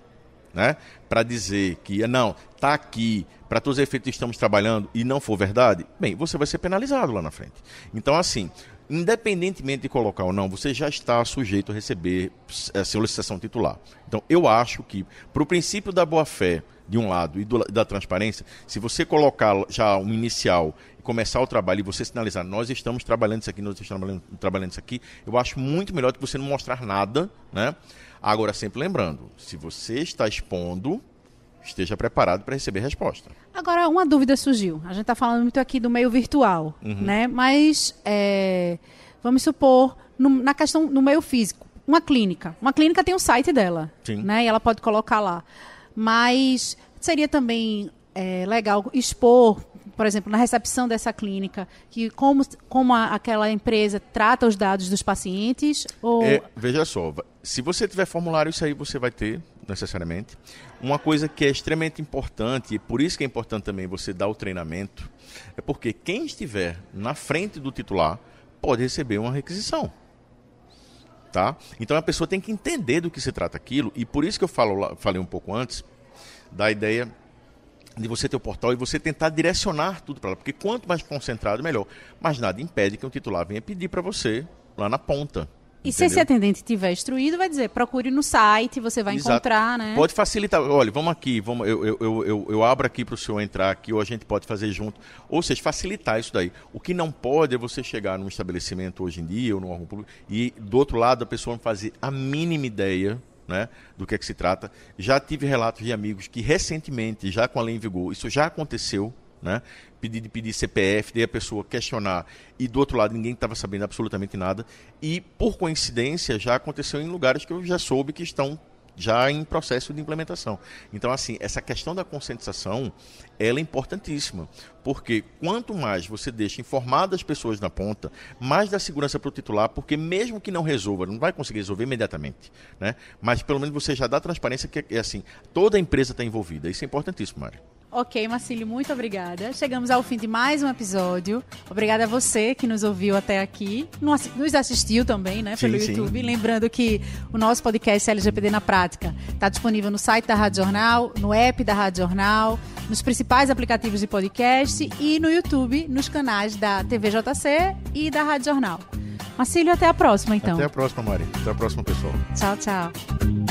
né, 0.54 0.78
para 1.08 1.24
dizer 1.24 1.76
que 1.84 2.06
não, 2.08 2.36
está 2.56 2.74
aqui, 2.74 3.26
para 3.48 3.60
todos 3.60 3.78
os 3.78 3.84
efeitos 3.84 4.10
estamos 4.10 4.38
trabalhando 4.38 4.90
e 4.94 5.04
não 5.04 5.20
for 5.20 5.38
verdade, 5.38 5.86
bem, 6.00 6.16
você 6.16 6.38
vai 6.38 6.48
ser 6.48 6.58
penalizado 6.58 7.12
lá 7.12 7.22
na 7.22 7.32
frente. 7.32 7.54
Então, 7.94 8.16
assim, 8.16 8.50
independentemente 8.90 9.84
de 9.84 9.90
colocar 9.90 10.24
ou 10.24 10.34
não, 10.34 10.50
você 10.50 10.74
já 10.74 10.90
está 10.90 11.24
sujeito 11.24 11.72
a 11.72 11.76
receber 11.76 12.32
a 12.74 12.84
solicitação 12.84 13.38
titular. 13.40 13.78
Então, 14.08 14.24
eu 14.28 14.48
acho 14.48 14.82
que, 14.84 15.06
para 15.32 15.44
o 15.44 15.46
princípio 15.46 15.94
da 15.94 16.06
boa-fé, 16.06 16.64
de 16.88 16.98
um 16.98 17.08
lado, 17.08 17.40
e 17.40 17.46
do, 17.46 17.60
da 17.66 17.86
transparência, 17.86 18.44
se 18.66 18.80
você 18.80 19.06
colocar 19.06 19.56
já 19.70 19.96
um 19.98 20.12
inicial 20.12 20.76
e 20.98 21.02
começar 21.04 21.40
o 21.40 21.46
trabalho 21.46 21.82
e 21.82 21.84
você 21.84 22.04
sinalizar, 22.04 22.44
nós 22.44 22.72
estamos 22.72 23.04
trabalhando 23.04 23.42
isso 23.42 23.50
aqui, 23.50 23.62
nós 23.62 23.80
estamos 23.80 23.88
trabalhando, 23.88 24.24
trabalhando 24.40 24.72
isso 24.72 24.80
aqui, 24.80 25.00
eu 25.26 25.38
acho 25.38 25.60
muito 25.60 25.94
melhor 25.94 26.12
do 26.12 26.18
que 26.18 26.26
você 26.26 26.40
não 26.40 26.46
mostrar 26.46 26.84
nada, 26.84 27.30
né? 27.54 27.76
Agora, 28.22 28.54
sempre 28.54 28.80
lembrando, 28.80 29.32
se 29.38 29.56
você 29.56 30.00
está 30.00 30.28
expondo, 30.28 31.02
esteja 31.64 31.96
preparado 31.96 32.44
para 32.44 32.56
receber 32.56 32.80
resposta. 32.80 33.30
Agora, 33.54 33.88
uma 33.88 34.06
dúvida 34.06 34.36
surgiu. 34.36 34.82
A 34.86 34.90
gente 34.90 35.02
está 35.02 35.16
falando 35.16 35.44
muito 35.44 35.60
aqui 35.60 35.80
do 35.80 35.90
meio 35.90 36.10
virtual, 36.10 36.74
uhum. 36.82 37.02
né? 37.02 37.28
Mas 37.28 37.96
é, 38.04 38.78
vamos 39.24 39.44
supor, 39.44 39.96
no, 40.18 40.30
na 40.30 40.54
questão 40.54 40.86
no 40.88 41.02
meio 41.02 41.22
físico, 41.22 41.68
uma 41.88 42.02
clínica. 42.02 42.56
Uma 42.62 42.74
clínica 42.74 43.04
tem 43.04 43.14
o 43.14 43.18
um 43.18 43.20
site 43.20 43.52
dela, 43.52 43.92
Sim. 44.04 44.18
né? 44.18 44.44
E 44.44 44.48
ela 44.48 44.60
pode 44.60 44.82
colocar 44.82 45.20
lá. 45.20 45.44
Mas 45.96 46.78
seria 47.00 47.28
também 47.28 47.90
é, 48.14 48.46
legal 48.46 48.90
expor, 48.94 49.62
por 50.00 50.06
exemplo, 50.06 50.32
na 50.32 50.38
recepção 50.38 50.88
dessa 50.88 51.12
clínica, 51.12 51.68
que 51.92 52.10
como, 52.10 52.42
como 52.70 52.94
a, 52.94 53.08
aquela 53.08 53.52
empresa 53.52 54.00
trata 54.00 54.48
os 54.48 54.56
dados 54.56 54.88
dos 54.88 55.04
pacientes? 55.04 55.86
Ou... 56.02 56.24
É, 56.24 56.42
veja 56.56 56.86
só, 56.86 57.14
se 57.44 57.62
você 57.62 57.86
tiver 57.86 58.06
formulário, 58.06 58.50
isso 58.50 58.64
aí 58.64 58.74
você 58.74 58.98
vai 58.98 59.12
ter 59.12 59.42
necessariamente. 59.68 60.38
Uma 60.80 60.98
coisa 60.98 61.28
que 61.28 61.44
é 61.44 61.50
extremamente 61.50 62.02
importante, 62.02 62.76
e 62.76 62.80
por 62.80 63.02
isso 63.02 63.18
que 63.18 63.26
é 63.26 63.28
importante 63.28 63.64
também 63.64 63.88
você 63.88 64.14
dar 64.14 64.30
o 64.30 64.34
treinamento, 64.34 65.12
é 65.58 65.60
porque 65.60 65.92
quem 65.92 66.26
estiver 66.26 66.80
na 66.94 67.14
frente 67.14 67.60
do 67.60 67.70
titular 67.70 68.18
pode 68.62 68.82
receber 68.82 69.18
uma 69.18 69.34
requisição. 69.34 69.92
Tá? 71.30 71.58
Então 71.78 71.98
a 71.98 72.02
pessoa 72.02 72.26
tem 72.26 72.40
que 72.40 72.54
entender 72.54 73.02
do 73.02 73.12
que 73.12 73.20
se 73.20 73.34
trata 73.34 73.58
aquilo, 73.58 73.92
e 73.94 74.06
por 74.06 74.24
isso 74.24 74.40
que 74.40 74.46
eu 74.46 74.48
falo, 74.48 74.96
falei 74.96 75.22
um 75.22 75.26
pouco 75.26 75.54
antes 75.54 75.84
da 76.50 76.72
ideia 76.72 77.14
de 77.98 78.08
você 78.08 78.30
ter 78.30 78.36
o 78.36 78.40
portal 78.40 78.72
e 78.72 78.76
você 78.76 79.00
tentar 79.00 79.30
direcionar 79.30 80.02
tudo 80.02 80.20
para 80.22 80.32
lá, 80.32 80.36
porque 80.36 80.54
quanto 80.54 80.88
mais 80.88 81.02
concentrado, 81.02 81.62
melhor. 81.64 81.86
Mas 82.20 82.40
nada 82.40 82.62
impede 82.62 82.98
que 82.98 83.06
um 83.06 83.10
titular 83.10 83.46
venha 83.46 83.62
pedir 83.62 83.88
para 83.88 84.02
você 84.02 84.46
lá 84.78 84.88
na 84.88 84.98
ponta. 84.98 85.48
E 85.82 85.90
Entendeu? 85.90 85.94
se 85.94 86.06
esse 86.06 86.20
atendente 86.20 86.62
tiver 86.62 86.92
instruído, 86.92 87.38
vai 87.38 87.48
dizer, 87.48 87.70
procure 87.70 88.12
no 88.12 88.22
site, 88.22 88.82
você 88.82 89.02
vai 89.02 89.16
Exato. 89.16 89.32
encontrar, 89.32 89.78
né? 89.78 89.96
Pode 89.96 90.14
facilitar. 90.14 90.62
Olha, 90.62 90.92
vamos 90.92 91.10
aqui, 91.10 91.40
vamos, 91.40 91.66
eu, 91.66 91.86
eu, 91.86 91.98
eu, 92.26 92.48
eu, 92.50 92.64
abro 92.66 92.86
aqui 92.86 93.06
para 93.06 93.16
o 93.16 93.18
senhor 93.18 93.40
entrar 93.40 93.72
aqui, 93.72 93.94
ou 93.94 94.02
a 94.02 94.04
gente 94.04 94.26
pode 94.26 94.46
fazer 94.46 94.70
junto. 94.74 95.00
Ou 95.30 95.42
seja, 95.42 95.62
facilitar 95.62 96.20
isso 96.20 96.34
daí. 96.34 96.52
O 96.74 96.82
que 96.82 96.94
não 96.94 97.10
pode 97.14 97.56
é 97.56 97.58
você 97.58 97.82
chegar 97.82 98.20
num 98.20 98.28
estabelecimento 98.28 99.06
hoje 99.06 99.22
em 99.22 99.26
dia, 99.26 99.56
ou 99.56 99.62
num 99.62 99.72
órgão 99.72 99.86
público, 99.86 100.12
e 100.30 100.54
do 100.60 100.78
outro 100.78 100.98
lado 100.98 101.24
a 101.24 101.26
pessoa 101.26 101.56
não 101.56 101.62
fazer 101.62 101.94
a 102.02 102.12
mínima 102.12 102.66
ideia 102.66 103.18
né, 103.50 103.68
do 103.98 104.06
que 104.06 104.16
é 104.16 104.18
que 104.18 104.26
se 104.26 104.34
trata. 104.34 104.72
Já 104.98 105.20
tive 105.20 105.48
relatos 105.48 105.84
de 105.84 105.92
amigos 105.92 106.28
que 106.28 106.40
recentemente, 106.40 107.32
já 107.32 107.48
com 107.48 107.60
a 107.60 107.64
lei 107.64 107.76
em 107.76 107.80
vigor, 107.80 108.12
isso 108.12 108.30
já 108.30 108.46
aconteceu, 108.46 109.12
né? 109.42 109.62
Pedir 110.00 110.22
de 110.22 110.30
pedir 110.30 110.54
CPF, 110.54 111.14
daí 111.14 111.24
a 111.24 111.28
pessoa 111.28 111.64
questionar 111.64 112.26
e 112.58 112.68
do 112.68 112.80
outro 112.80 112.98
lado 112.98 113.14
ninguém 113.14 113.34
estava 113.34 113.56
sabendo 113.56 113.84
absolutamente 113.84 114.38
nada. 114.38 114.66
E 115.02 115.20
por 115.20 115.58
coincidência 115.58 116.38
já 116.38 116.56
aconteceu 116.56 117.02
em 117.02 117.08
lugares 117.08 117.44
que 117.44 117.52
eu 117.52 117.64
já 117.66 117.80
soube 117.80 118.14
que 118.14 118.24
estão 118.24 118.60
já 119.00 119.32
em 119.32 119.44
processo 119.44 119.94
de 119.94 120.02
implementação. 120.02 120.60
Então, 120.92 121.12
assim, 121.12 121.38
essa 121.40 121.62
questão 121.62 121.96
da 121.96 122.04
conscientização, 122.04 122.92
ela 123.40 123.60
é 123.60 123.62
importantíssima, 123.62 124.48
porque 124.84 125.24
quanto 125.40 125.74
mais 125.74 126.06
você 126.06 126.32
deixa 126.32 126.60
informadas 126.60 127.20
as 127.20 127.24
pessoas 127.24 127.60
na 127.60 127.70
ponta, 127.70 128.12
mais 128.40 128.70
dá 128.70 128.78
segurança 128.78 129.18
para 129.18 129.30
o 129.30 129.32
titular, 129.32 129.70
porque 129.70 129.96
mesmo 129.96 130.42
que 130.42 130.52
não 130.52 130.62
resolva, 130.62 131.06
não 131.06 131.18
vai 131.18 131.32
conseguir 131.32 131.60
resolver 131.60 131.84
imediatamente, 131.84 132.52
né? 132.80 132.96
Mas 133.22 133.42
pelo 133.42 133.60
menos 133.60 133.74
você 133.74 133.96
já 133.96 134.06
dá 134.08 134.20
transparência 134.20 134.68
que, 134.68 134.86
é 134.90 135.00
assim, 135.00 135.24
toda 135.54 135.78
a 135.78 135.80
empresa 135.80 136.12
está 136.12 136.24
envolvida. 136.24 136.70
Isso 136.70 136.84
é 136.84 136.86
importantíssimo, 136.86 137.40
Mário. 137.40 137.60
Ok, 137.92 138.28
Marcílio, 138.28 138.68
muito 138.68 138.94
obrigada. 138.94 139.52
Chegamos 139.52 139.90
ao 139.90 140.04
fim 140.04 140.16
de 140.16 140.28
mais 140.28 140.62
um 140.62 140.68
episódio. 140.68 141.44
Obrigada 141.70 142.04
a 142.04 142.08
você 142.08 142.54
que 142.54 142.68
nos 142.68 142.84
ouviu 142.84 143.18
até 143.18 143.42
aqui, 143.42 143.90
nos 144.00 144.54
assistiu 144.54 145.04
também, 145.04 145.42
né, 145.42 145.56
pelo 145.58 145.80
sim, 145.80 145.88
YouTube. 145.88 146.20
Sim. 146.20 146.26
Lembrando 146.26 146.70
que 146.70 147.02
o 147.34 147.38
nosso 147.38 147.64
podcast 147.64 148.10
LGPD 148.10 148.52
na 148.52 148.62
Prática 148.62 149.16
está 149.34 149.50
disponível 149.50 149.90
no 149.90 149.98
site 149.98 150.26
da 150.26 150.36
Rádio 150.36 150.64
Jornal, 150.64 151.12
no 151.20 151.34
app 151.34 151.64
da 151.64 151.74
Rádio 151.74 152.04
Jornal, 152.04 152.60
nos 152.88 153.02
principais 153.02 153.50
aplicativos 153.50 154.00
de 154.00 154.08
podcast 154.08 154.88
e 155.00 155.20
no 155.20 155.30
YouTube, 155.30 155.88
nos 155.90 156.08
canais 156.08 156.56
da 156.56 156.84
TVJC 156.84 157.76
e 157.96 158.12
da 158.12 158.22
Rádio 158.22 158.46
Jornal. 158.46 158.80
Marcílio, 159.36 159.74
até 159.74 159.88
a 159.88 159.94
próxima, 159.94 160.36
então. 160.36 160.56
Até 160.56 160.66
a 160.66 160.70
próxima, 160.70 161.02
Mari. 161.02 161.26
Até 161.42 161.50
a 161.50 161.56
próxima, 161.56 161.84
pessoal. 161.84 162.14
Tchau, 162.36 162.58
tchau. 162.58 163.49